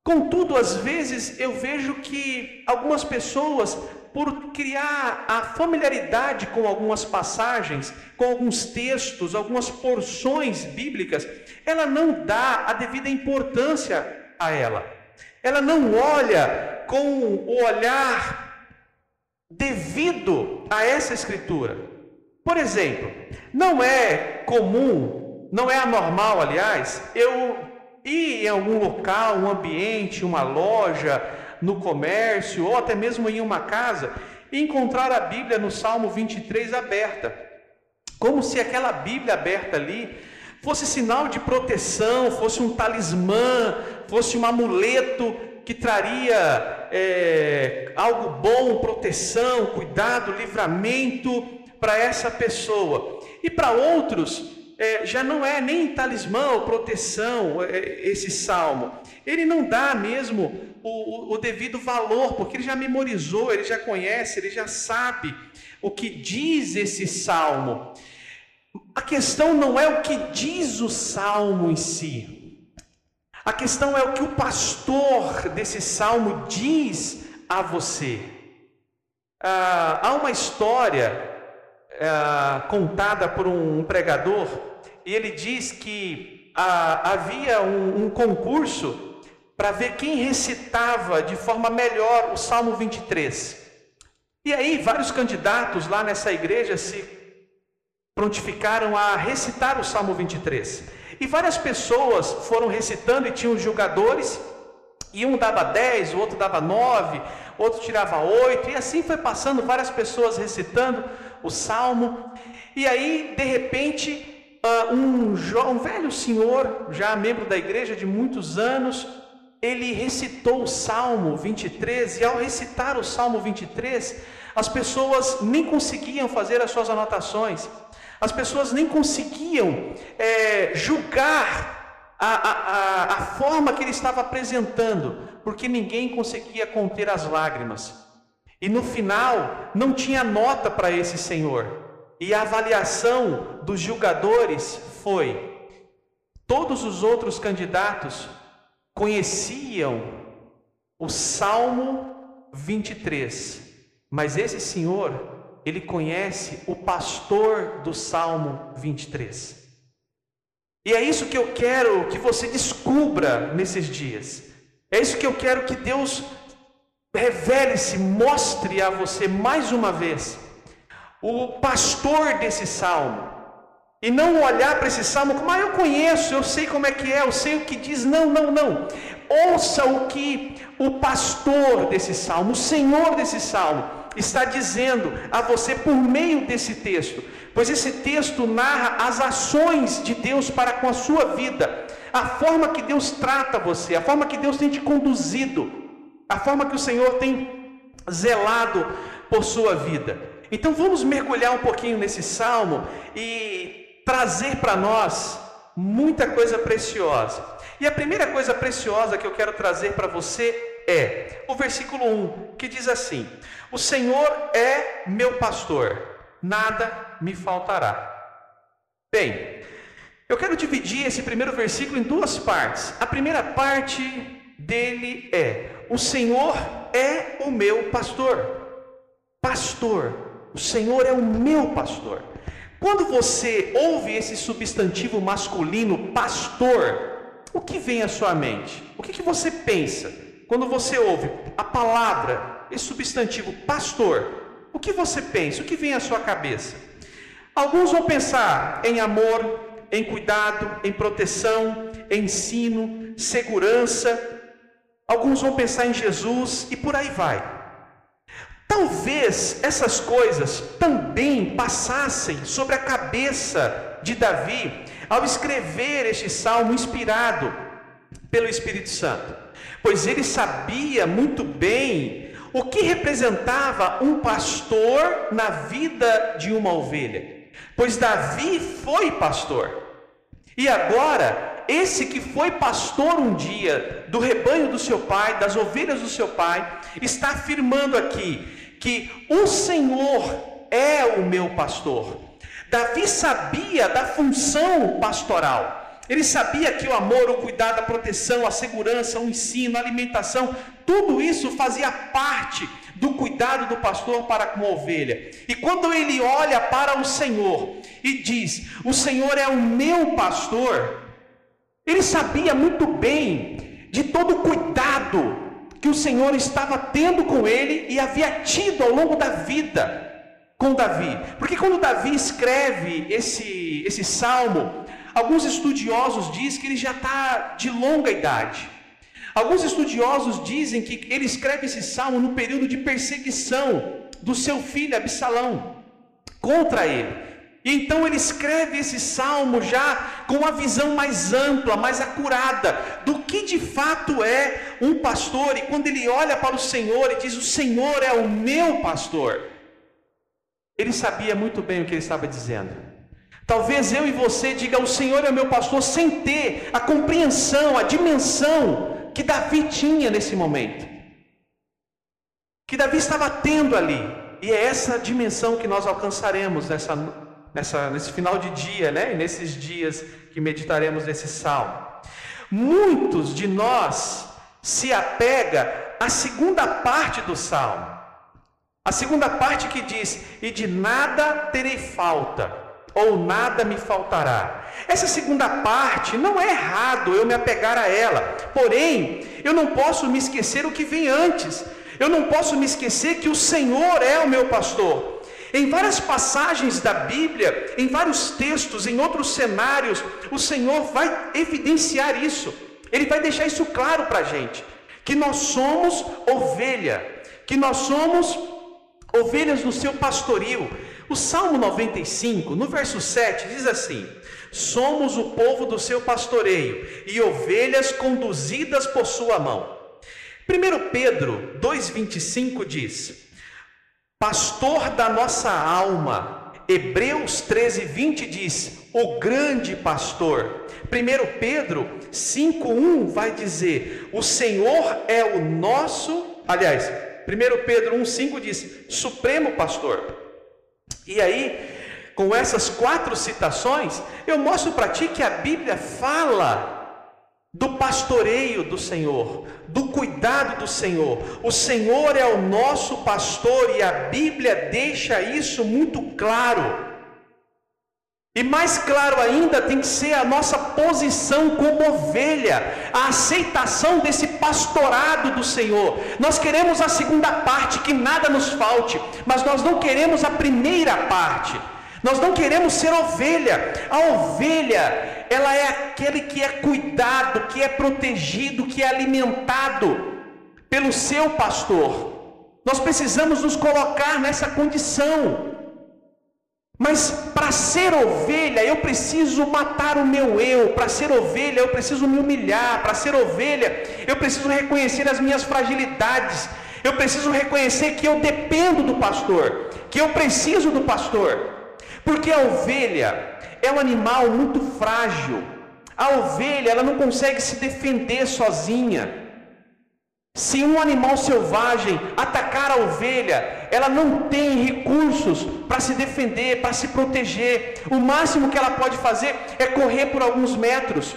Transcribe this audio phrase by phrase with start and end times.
[0.02, 3.76] Contudo, às vezes eu vejo que algumas pessoas,
[4.12, 11.28] por criar a familiaridade com algumas passagens, com alguns textos, algumas porções bíblicas,
[11.64, 14.84] ela não dá a devida importância a ela.
[15.42, 18.49] Ela não olha com o olhar
[19.50, 21.76] devido a essa escritura.
[22.44, 23.10] Por exemplo,
[23.52, 27.56] não é comum, não é anormal, aliás, eu
[28.04, 31.20] ir em algum local, um ambiente, uma loja,
[31.60, 34.12] no comércio ou até mesmo em uma casa
[34.50, 37.34] e encontrar a Bíblia no Salmo 23 aberta.
[38.18, 40.18] Como se aquela Bíblia aberta ali
[40.62, 43.78] fosse sinal de proteção, fosse um talismã,
[44.08, 51.42] fosse um amuleto que traria é, algo bom, proteção, cuidado, livramento
[51.78, 53.20] para essa pessoa.
[53.42, 58.92] E para outros, é, já não é nem talismã ou proteção é, esse salmo.
[59.26, 63.78] Ele não dá mesmo o, o, o devido valor, porque ele já memorizou, ele já
[63.78, 65.34] conhece, ele já sabe
[65.82, 67.92] o que diz esse salmo.
[68.94, 72.39] A questão não é o que diz o salmo em si.
[73.50, 78.22] A questão é o que o pastor desse salmo diz a você.
[79.42, 81.10] Ah, há uma história
[82.00, 84.46] ah, contada por um pregador
[85.04, 89.18] e ele diz que ah, havia um, um concurso
[89.56, 93.68] para ver quem recitava de forma melhor o Salmo 23.
[94.44, 97.04] E aí, vários candidatos lá nessa igreja se
[98.14, 100.99] prontificaram a recitar o Salmo 23.
[101.20, 104.40] E várias pessoas foram recitando e tinham julgadores,
[105.12, 107.20] e um dava 10, o outro dava 9,
[107.58, 111.04] outro tirava 8, e assim foi passando várias pessoas recitando
[111.42, 112.32] o salmo.
[112.74, 118.58] E aí, de repente, ah, um, um velho senhor, já membro da igreja de muitos
[118.58, 119.06] anos,
[119.60, 124.22] ele recitou o Salmo 23, e ao recitar o Salmo 23,
[124.54, 127.68] as pessoas nem conseguiam fazer as suas anotações.
[128.20, 135.66] As pessoas nem conseguiam é, julgar a, a, a forma que ele estava apresentando, porque
[135.66, 137.94] ninguém conseguia conter as lágrimas.
[138.60, 141.66] E no final, não tinha nota para esse senhor.
[142.20, 145.68] E a avaliação dos julgadores foi:
[146.46, 148.28] todos os outros candidatos
[148.94, 150.02] conheciam
[150.98, 152.14] o Salmo
[152.52, 153.62] 23,
[154.10, 159.60] mas esse senhor ele conhece o pastor do Salmo 23.
[160.86, 164.44] E é isso que eu quero que você descubra nesses dias.
[164.90, 166.22] É isso que eu quero que Deus
[167.14, 170.38] revele-se, mostre a você mais uma vez.
[171.22, 173.28] O pastor desse salmo.
[174.02, 177.12] E não olhar para esse salmo como, ah, eu conheço, eu sei como é que
[177.12, 178.02] é, eu sei o que diz.
[178.04, 178.88] Não, não, não.
[179.28, 185.74] Ouça o que o pastor desse salmo, o Senhor desse salmo, está dizendo a você
[185.74, 187.22] por meio desse texto,
[187.54, 192.68] pois esse texto narra as ações de Deus para com a sua vida, a forma
[192.68, 195.70] que Deus trata você, a forma que Deus tem te conduzido,
[196.28, 198.86] a forma que o Senhor tem zelado
[199.28, 200.18] por sua vida.
[200.50, 205.38] Então vamos mergulhar um pouquinho nesse salmo e trazer para nós
[205.76, 207.44] muita coisa preciosa.
[207.80, 212.56] E a primeira coisa preciosa que eu quero trazer para você é o versículo 1,
[212.56, 213.28] que diz assim:
[213.70, 215.86] O Senhor é meu pastor,
[216.42, 218.08] nada me faltará.
[219.12, 219.62] Bem,
[220.28, 222.94] eu quero dividir esse primeiro versículo em duas partes.
[223.00, 224.02] A primeira parte
[224.58, 226.54] dele é: O Senhor
[226.92, 228.58] é o meu pastor.
[229.40, 230.12] Pastor,
[230.52, 232.22] o Senhor é o meu pastor.
[232.78, 236.82] Quando você ouve esse substantivo masculino, pastor,
[237.52, 238.82] o que vem à sua mente?
[238.96, 240.29] O que, que você pensa?
[240.50, 244.16] Quando você ouve a palavra, esse substantivo pastor,
[244.72, 245.62] o que você pensa?
[245.62, 246.74] O que vem à sua cabeça?
[247.54, 249.60] Alguns vão pensar em amor,
[249.92, 254.10] em cuidado, em proteção, em ensino, segurança.
[255.06, 257.40] Alguns vão pensar em Jesus e por aí vai.
[258.66, 267.54] Talvez essas coisas também passassem sobre a cabeça de Davi ao escrever este salmo inspirado
[268.32, 269.32] pelo Espírito Santo,
[269.82, 277.46] pois ele sabia muito bem o que representava um pastor na vida de uma ovelha,
[277.76, 279.80] pois Davi foi pastor.
[280.56, 286.00] E agora, esse que foi pastor um dia do rebanho do seu pai, das ovelhas
[286.00, 292.18] do seu pai, está afirmando aqui que o Senhor é o meu pastor.
[292.68, 295.79] Davi sabia da função pastoral.
[296.10, 300.56] Ele sabia que o amor, o cuidado, a proteção, a segurança, o ensino, a alimentação,
[300.84, 305.30] tudo isso fazia parte do cuidado do pastor para com a ovelha.
[305.46, 311.00] E quando ele olha para o Senhor e diz: O Senhor é o meu pastor,
[311.86, 315.36] ele sabia muito bem de todo o cuidado
[315.80, 320.10] que o Senhor estava tendo com ele e havia tido ao longo da vida
[320.58, 321.18] com Davi.
[321.38, 324.79] Porque quando Davi escreve esse, esse salmo,
[325.14, 328.68] alguns estudiosos dizem que ele já está de longa idade.
[329.34, 334.96] Alguns estudiosos dizem que ele escreve esse salmo no período de perseguição do seu filho
[334.96, 335.76] Absalão
[336.40, 337.30] contra ele.
[337.64, 342.72] E então ele escreve esse salmo já com uma visão mais ampla, mais acurada
[343.04, 345.56] do que de fato é um pastor.
[345.58, 349.46] E quando ele olha para o Senhor e diz: O Senhor é o meu pastor,
[350.78, 352.89] ele sabia muito bem o que ele estava dizendo.
[353.50, 357.82] Talvez eu e você diga: O Senhor é meu pastor, sem ter a compreensão, a
[357.82, 360.86] dimensão que Davi tinha nesse momento,
[362.68, 364.00] que Davi estava tendo ali.
[364.40, 366.94] E é essa dimensão que nós alcançaremos nessa
[367.52, 369.14] nessa, nesse final de dia, né?
[369.14, 371.76] E nesses dias que meditaremos nesse salmo.
[372.48, 374.28] Muitos de nós
[374.62, 377.84] se apega à segunda parte do salmo.
[378.84, 382.59] A segunda parte que diz: "E de nada terei falta,
[382.94, 384.64] ou nada me faltará".
[384.88, 388.20] Essa segunda parte não é errado eu me apegar a ela.
[388.54, 391.64] Porém, eu não posso me esquecer o que vem antes.
[391.98, 395.20] Eu não posso me esquecer que o Senhor é o meu pastor.
[395.52, 402.22] Em várias passagens da Bíblia, em vários textos, em outros cenários, o Senhor vai evidenciar
[402.22, 402.54] isso.
[402.92, 404.64] Ele vai deixar isso claro para a gente:
[405.04, 407.04] que nós somos ovelha,
[407.46, 408.38] que nós somos
[409.12, 410.70] ovelhas do seu pastoril.
[411.10, 414.08] O Salmo 95, no verso 7, diz assim:
[414.52, 419.76] Somos o povo do seu pastoreio e ovelhas conduzidas por sua mão.
[420.48, 423.28] 1 Pedro 2,25 diz:
[424.20, 426.52] pastor da nossa alma.
[426.68, 430.66] Hebreus 13, 20 diz: o grande pastor.
[430.84, 436.36] 1 Pedro 5,1 vai dizer: o Senhor é o nosso.
[436.46, 436.88] Aliás,
[437.26, 440.19] 1 Pedro 1,5 diz: supremo pastor.
[441.06, 446.78] E aí, com essas quatro citações, eu mostro para ti que a Bíblia fala
[447.52, 451.18] do pastoreio do Senhor, do cuidado do Senhor.
[451.42, 456.89] O Senhor é o nosso pastor e a Bíblia deixa isso muito claro.
[458.32, 462.62] E mais claro ainda tem que ser a nossa posição como ovelha,
[462.92, 465.98] a aceitação desse pastorado do Senhor.
[466.20, 470.96] Nós queremos a segunda parte, que nada nos falte, mas nós não queremos a primeira
[471.08, 471.60] parte.
[472.04, 473.74] Nós não queremos ser ovelha.
[473.90, 480.14] A ovelha, ela é aquele que é cuidado, que é protegido, que é alimentado
[480.68, 482.12] pelo seu pastor.
[482.64, 485.49] Nós precisamos nos colocar nessa condição.
[486.84, 490.68] Mas para ser ovelha, eu preciso matar o meu eu.
[490.68, 492.80] Para ser ovelha, eu preciso me humilhar.
[492.82, 496.48] Para ser ovelha, eu preciso reconhecer as minhas fragilidades.
[496.82, 501.50] Eu preciso reconhecer que eu dependo do pastor, que eu preciso do pastor.
[502.02, 503.10] Porque a ovelha
[503.60, 505.42] é um animal muito frágil.
[505.94, 509.29] A ovelha, ela não consegue se defender sozinha.
[510.40, 516.72] Se um animal selvagem atacar a ovelha, ela não tem recursos para se defender, para
[516.72, 517.82] se proteger.
[517.90, 521.14] O máximo que ela pode fazer é correr por alguns metros.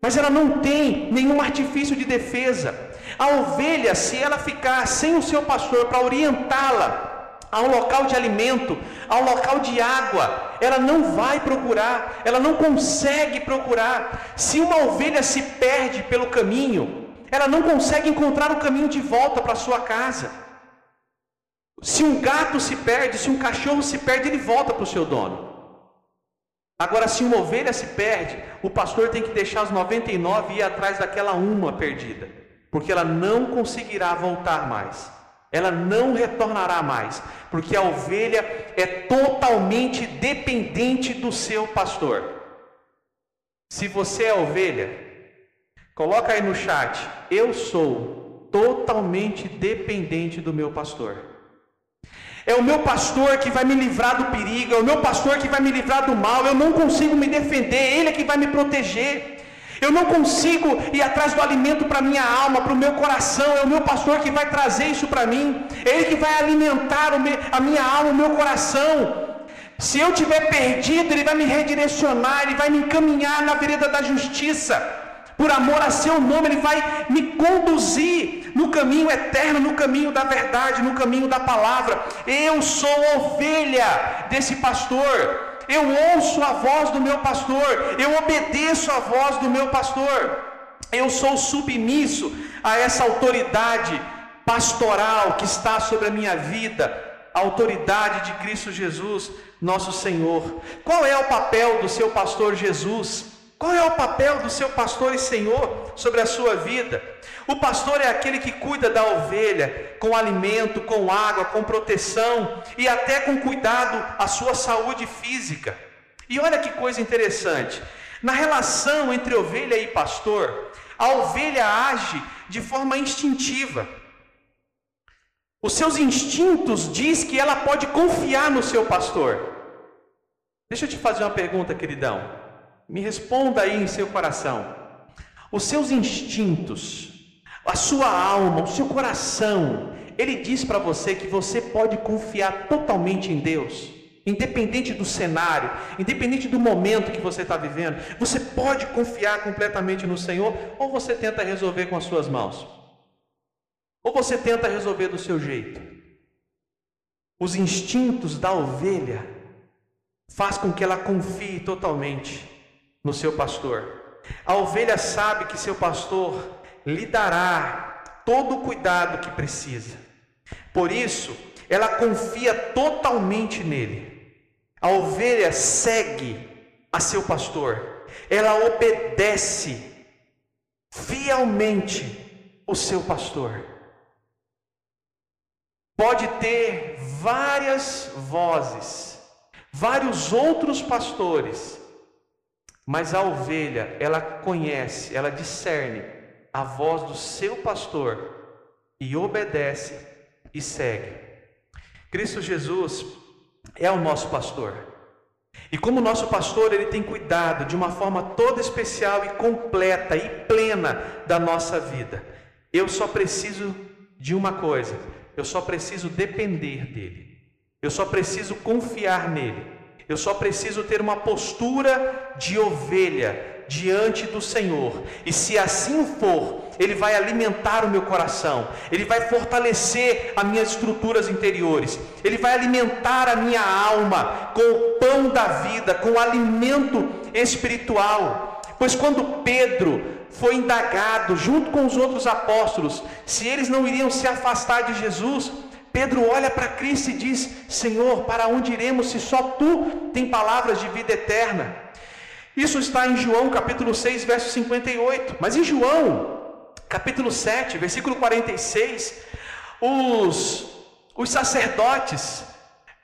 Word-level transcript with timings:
Mas 0.00 0.16
ela 0.16 0.28
não 0.28 0.58
tem 0.58 1.08
nenhum 1.12 1.40
artifício 1.40 1.94
de 1.94 2.04
defesa. 2.04 2.74
A 3.16 3.28
ovelha, 3.28 3.94
se 3.94 4.16
ela 4.16 4.38
ficar 4.38 4.88
sem 4.88 5.14
o 5.16 5.22
seu 5.22 5.42
pastor 5.42 5.86
para 5.86 6.02
orientá-la, 6.02 7.38
a 7.52 7.60
um 7.60 7.70
local 7.70 8.06
de 8.06 8.16
alimento, 8.16 8.76
a 9.08 9.18
um 9.18 9.24
local 9.24 9.60
de 9.60 9.80
água, 9.80 10.56
ela 10.60 10.78
não 10.78 11.14
vai 11.14 11.38
procurar, 11.38 12.20
ela 12.24 12.40
não 12.40 12.54
consegue 12.54 13.38
procurar. 13.38 14.32
Se 14.34 14.58
uma 14.58 14.78
ovelha 14.78 15.22
se 15.22 15.42
perde 15.42 16.02
pelo 16.02 16.26
caminho, 16.26 17.01
ela 17.32 17.48
não 17.48 17.62
consegue 17.62 18.10
encontrar 18.10 18.52
o 18.52 18.60
caminho 18.60 18.88
de 18.88 19.00
volta 19.00 19.40
para 19.40 19.54
sua 19.54 19.80
casa. 19.80 20.30
Se 21.82 22.04
um 22.04 22.20
gato 22.20 22.60
se 22.60 22.76
perde, 22.76 23.16
se 23.16 23.30
um 23.30 23.38
cachorro 23.38 23.82
se 23.82 23.98
perde, 23.98 24.28
ele 24.28 24.36
volta 24.36 24.74
para 24.74 24.82
o 24.82 24.86
seu 24.86 25.06
dono. 25.06 25.50
Agora, 26.78 27.08
se 27.08 27.24
uma 27.24 27.38
ovelha 27.38 27.72
se 27.72 27.86
perde, 27.86 28.36
o 28.62 28.68
pastor 28.68 29.08
tem 29.08 29.22
que 29.22 29.30
deixar 29.30 29.62
os 29.62 29.70
99 29.70 30.52
e 30.52 30.58
ir 30.58 30.62
atrás 30.62 30.98
daquela 30.98 31.32
uma 31.32 31.72
perdida, 31.72 32.28
porque 32.70 32.92
ela 32.92 33.04
não 33.04 33.46
conseguirá 33.46 34.14
voltar 34.14 34.68
mais, 34.68 35.10
ela 35.50 35.70
não 35.70 36.12
retornará 36.12 36.82
mais, 36.82 37.22
porque 37.50 37.74
a 37.74 37.82
ovelha 37.82 38.40
é 38.76 38.86
totalmente 38.86 40.06
dependente 40.06 41.14
do 41.14 41.32
seu 41.32 41.66
pastor. 41.68 42.42
Se 43.70 43.88
você 43.88 44.24
é 44.24 44.34
ovelha, 44.34 45.11
coloca 46.02 46.32
aí 46.32 46.42
no 46.48 46.54
chat, 46.62 46.94
eu 47.40 47.48
sou 47.54 48.48
totalmente 48.58 49.42
dependente 49.66 50.38
do 50.46 50.52
meu 50.60 50.70
pastor. 50.78 51.12
É 52.52 52.54
o 52.60 52.64
meu 52.68 52.78
pastor 52.90 53.30
que 53.42 53.50
vai 53.56 53.64
me 53.70 53.76
livrar 53.82 54.14
do 54.20 54.24
perigo, 54.34 54.74
é 54.74 54.78
o 54.80 54.88
meu 54.90 54.98
pastor 55.08 55.34
que 55.42 55.48
vai 55.54 55.60
me 55.66 55.72
livrar 55.78 56.02
do 56.08 56.14
mal. 56.26 56.40
Eu 56.50 56.56
não 56.62 56.70
consigo 56.80 57.14
me 57.22 57.28
defender, 57.38 57.84
ele 57.98 58.08
é 58.10 58.16
que 58.16 58.24
vai 58.30 58.36
me 58.42 58.48
proteger. 58.56 59.10
Eu 59.84 59.90
não 59.96 60.04
consigo 60.14 60.68
ir 60.96 61.02
atrás 61.08 61.30
do 61.34 61.42
alimento 61.46 61.84
para 61.90 62.06
minha 62.08 62.24
alma, 62.42 62.62
para 62.64 62.74
o 62.76 62.80
meu 62.84 62.92
coração. 63.02 63.50
É 63.60 63.62
o 63.66 63.70
meu 63.74 63.82
pastor 63.90 64.16
que 64.24 64.32
vai 64.38 64.46
trazer 64.54 64.86
isso 64.94 65.06
para 65.12 65.24
mim. 65.32 65.46
É 65.84 65.90
ele 65.94 66.06
que 66.10 66.20
vai 66.24 66.34
alimentar 66.42 67.10
a 67.58 67.60
minha 67.66 67.84
alma, 67.96 68.10
o 68.10 68.20
meu 68.22 68.30
coração. 68.40 68.96
Se 69.86 69.98
eu 70.04 70.10
tiver 70.20 70.42
perdido, 70.56 71.08
ele 71.12 71.28
vai 71.30 71.36
me 71.40 71.46
redirecionar, 71.56 72.38
ele 72.42 72.56
vai 72.62 72.68
me 72.74 72.78
encaminhar 72.84 73.38
na 73.48 73.54
vereda 73.62 73.88
da 73.88 74.02
justiça. 74.10 74.76
Por 75.42 75.50
amor 75.50 75.82
a 75.82 75.90
seu 75.90 76.20
nome, 76.20 76.46
ele 76.46 76.60
vai 76.60 77.06
me 77.10 77.22
conduzir 77.42 78.52
no 78.54 78.68
caminho 78.68 79.10
eterno, 79.10 79.58
no 79.58 79.72
caminho 79.74 80.12
da 80.12 80.22
verdade, 80.22 80.82
no 80.82 80.94
caminho 80.94 81.26
da 81.26 81.40
palavra. 81.40 81.94
Eu 82.28 82.62
sou 82.62 82.98
ovelha 83.16 83.88
desse 84.30 84.54
pastor. 84.66 85.16
Eu 85.68 85.82
ouço 86.10 86.40
a 86.40 86.52
voz 86.66 86.90
do 86.90 87.00
meu 87.00 87.18
pastor, 87.18 87.96
eu 87.98 88.16
obedeço 88.18 88.88
a 88.92 89.00
voz 89.00 89.38
do 89.38 89.50
meu 89.50 89.66
pastor. 89.76 90.20
Eu 90.92 91.10
sou 91.10 91.36
submisso 91.36 92.32
a 92.62 92.78
essa 92.78 93.02
autoridade 93.02 94.00
pastoral 94.46 95.32
que 95.38 95.44
está 95.44 95.80
sobre 95.80 96.06
a 96.06 96.16
minha 96.18 96.36
vida, 96.36 96.84
a 97.34 97.40
autoridade 97.40 98.26
de 98.26 98.32
Cristo 98.44 98.70
Jesus, 98.70 99.32
nosso 99.60 99.90
Senhor. 99.90 100.60
Qual 100.84 101.04
é 101.04 101.16
o 101.18 101.24
papel 101.24 101.82
do 101.82 101.88
seu 101.88 102.10
pastor 102.10 102.54
Jesus? 102.54 103.32
Qual 103.62 103.72
é 103.72 103.84
o 103.84 103.92
papel 103.92 104.40
do 104.40 104.50
seu 104.50 104.70
pastor 104.70 105.14
e 105.14 105.18
Senhor 105.20 105.92
sobre 105.94 106.20
a 106.20 106.26
sua 106.26 106.56
vida? 106.56 107.00
O 107.46 107.54
pastor 107.60 108.00
é 108.00 108.08
aquele 108.08 108.40
que 108.40 108.50
cuida 108.50 108.90
da 108.90 109.04
ovelha 109.04 109.94
com 110.00 110.16
alimento, 110.16 110.80
com 110.80 111.08
água, 111.08 111.44
com 111.44 111.62
proteção 111.62 112.60
e 112.76 112.88
até 112.88 113.20
com 113.20 113.38
cuidado 113.38 114.04
à 114.18 114.26
sua 114.26 114.56
saúde 114.56 115.06
física. 115.06 115.78
E 116.28 116.40
olha 116.40 116.58
que 116.58 116.70
coisa 116.72 117.00
interessante: 117.00 117.80
na 118.20 118.32
relação 118.32 119.14
entre 119.14 119.32
ovelha 119.36 119.78
e 119.78 119.86
pastor, 119.86 120.72
a 120.98 121.10
ovelha 121.10 121.64
age 121.64 122.20
de 122.48 122.60
forma 122.60 122.98
instintiva. 122.98 123.88
Os 125.62 125.74
seus 125.74 125.96
instintos 125.98 126.92
diz 126.92 127.22
que 127.22 127.38
ela 127.38 127.54
pode 127.54 127.86
confiar 127.86 128.50
no 128.50 128.60
seu 128.60 128.86
pastor. 128.86 129.54
Deixa 130.68 130.86
eu 130.86 130.88
te 130.88 130.98
fazer 130.98 131.22
uma 131.22 131.30
pergunta, 131.30 131.76
queridão. 131.76 132.41
Me 132.92 133.00
responda 133.00 133.62
aí 133.62 133.82
em 133.82 133.86
seu 133.86 134.06
coração. 134.08 134.76
Os 135.50 135.62
seus 135.62 135.90
instintos, 135.90 137.10
a 137.64 137.74
sua 137.74 138.06
alma, 138.06 138.64
o 138.64 138.66
seu 138.66 138.86
coração, 138.86 139.94
ele 140.18 140.42
diz 140.42 140.62
para 140.62 140.78
você 140.78 141.14
que 141.14 141.26
você 141.26 141.58
pode 141.58 141.96
confiar 141.96 142.68
totalmente 142.68 143.32
em 143.32 143.38
Deus, 143.38 143.88
independente 144.26 144.92
do 144.92 145.06
cenário, 145.06 145.70
independente 145.98 146.46
do 146.48 146.60
momento 146.60 147.10
que 147.10 147.20
você 147.22 147.40
está 147.40 147.56
vivendo, 147.56 147.96
você 148.18 148.38
pode 148.38 148.84
confiar 148.88 149.42
completamente 149.42 150.06
no 150.06 150.18
Senhor, 150.18 150.54
ou 150.78 150.92
você 150.92 151.14
tenta 151.14 151.42
resolver 151.42 151.86
com 151.86 151.96
as 151.96 152.04
suas 152.04 152.28
mãos, 152.28 152.68
ou 154.04 154.12
você 154.12 154.36
tenta 154.36 154.68
resolver 154.68 155.08
do 155.08 155.18
seu 155.18 155.40
jeito. 155.40 155.80
Os 157.40 157.54
instintos 157.54 158.38
da 158.38 158.52
ovelha 158.52 159.26
faz 160.28 160.58
com 160.58 160.70
que 160.70 160.84
ela 160.84 160.98
confie 160.98 161.58
totalmente 161.58 162.51
no 163.04 163.12
seu 163.12 163.32
pastor. 163.32 164.20
A 164.44 164.54
ovelha 164.54 164.96
sabe 164.96 165.46
que 165.46 165.58
seu 165.58 165.74
pastor 165.74 166.60
lhe 166.86 167.06
dará 167.06 168.22
todo 168.24 168.56
o 168.56 168.60
cuidado 168.62 169.20
que 169.20 169.30
precisa. 169.34 169.96
Por 170.72 170.92
isso, 170.92 171.36
ela 171.68 171.96
confia 171.96 172.54
totalmente 172.72 173.64
nele. 173.64 174.12
A 174.80 174.88
ovelha 174.90 175.52
segue 175.52 176.48
a 176.90 177.00
seu 177.00 177.22
pastor. 177.22 178.06
Ela 178.28 178.66
obedece 178.66 179.92
fielmente 180.92 182.62
o 182.66 182.74
seu 182.74 183.02
pastor. 183.02 183.64
Pode 185.96 186.26
ter 186.40 186.96
várias 187.20 188.10
vozes, 188.16 189.18
vários 189.72 190.32
outros 190.32 190.82
pastores, 190.82 191.78
mas 192.86 193.14
a 193.14 193.22
ovelha, 193.22 193.96
ela 194.00 194.20
conhece, 194.20 195.14
ela 195.14 195.30
discerne 195.30 196.02
a 196.52 196.64
voz 196.64 197.02
do 197.04 197.14
seu 197.14 197.56
pastor 197.56 198.42
e 199.00 199.16
obedece 199.16 200.06
e 200.52 200.60
segue. 200.60 201.12
Cristo 202.10 202.42
Jesus 202.42 203.06
é 203.76 203.90
o 203.90 204.00
nosso 204.00 204.28
pastor. 204.28 204.92
E 205.70 205.78
como 205.78 206.00
nosso 206.00 206.26
pastor, 206.28 206.72
ele 206.72 206.86
tem 206.86 207.02
cuidado 207.02 207.64
de 207.64 207.74
uma 207.74 207.90
forma 207.90 208.22
toda 208.22 208.60
especial 208.60 209.24
e 209.24 209.30
completa 209.30 210.16
e 210.16 210.44
plena 210.46 211.02
da 211.26 211.38
nossa 211.38 211.80
vida. 211.80 212.22
Eu 212.72 212.88
só 212.88 213.06
preciso 213.06 213.74
de 214.18 214.34
uma 214.34 214.52
coisa, 214.52 214.98
eu 215.36 215.44
só 215.44 215.60
preciso 215.60 216.08
depender 216.08 216.86
dele. 216.86 217.38
Eu 217.80 217.90
só 217.90 218.04
preciso 218.04 218.54
confiar 218.56 219.28
nele. 219.28 219.66
Eu 220.08 220.16
só 220.16 220.34
preciso 220.34 220.82
ter 220.84 221.00
uma 221.00 221.16
postura 221.16 222.34
de 222.38 222.58
ovelha 222.58 223.52
diante 223.68 224.26
do 224.26 224.40
Senhor. 224.40 224.92
E 225.24 225.32
se 225.32 225.56
assim 225.56 226.04
for, 226.18 226.62
Ele 226.78 226.94
vai 226.94 227.14
alimentar 227.14 227.84
o 227.84 227.88
meu 227.88 228.02
coração, 228.02 228.68
Ele 228.90 229.04
vai 229.04 229.22
fortalecer 229.22 230.32
as 230.36 230.44
minhas 230.44 230.70
estruturas 230.70 231.28
interiores, 231.28 231.98
Ele 232.22 232.36
vai 232.36 232.54
alimentar 232.54 233.28
a 233.28 233.36
minha 233.36 233.62
alma 233.62 234.50
com 234.54 234.62
o 234.62 234.98
pão 234.98 235.28
da 235.28 235.46
vida, 235.48 235.94
com 235.94 236.10
o 236.10 236.18
alimento 236.18 237.08
espiritual. 237.32 238.60
Pois 238.78 238.94
quando 238.94 239.42
Pedro 239.42 240.02
foi 240.30 240.56
indagado 240.56 241.36
junto 241.36 241.70
com 241.70 241.86
os 241.86 241.96
outros 241.96 242.26
apóstolos 242.26 243.02
se 243.24 243.46
eles 243.46 243.68
não 243.68 243.86
iriam 243.86 244.10
se 244.10 244.26
afastar 244.26 244.82
de 244.82 244.98
Jesus, 244.98 245.52
Pedro 245.92 246.28
olha 246.28 246.50
para 246.50 246.68
Cristo 246.68 247.10
e 247.10 247.14
diz: 247.14 247.48
Senhor, 247.68 248.24
para 248.24 248.46
onde 248.48 248.72
iremos 248.72 249.10
se 249.10 249.20
só 249.20 249.42
tu 249.58 250.10
tem 250.12 250.28
palavras 250.28 250.80
de 250.80 250.88
vida 250.88 251.12
eterna? 251.12 251.76
Isso 252.56 252.78
está 252.78 253.06
em 253.06 253.16
João 253.16 253.50
capítulo 253.50 253.94
6, 253.94 254.24
verso 254.24 254.50
58. 254.50 255.36
Mas 255.40 255.56
em 255.56 255.64
João, 255.64 256.40
capítulo 256.88 257.30
7, 257.30 257.78
versículo 257.78 258.16
46, 258.16 259.22
os, 259.80 260.66
os 261.16 261.30
sacerdotes 261.30 262.44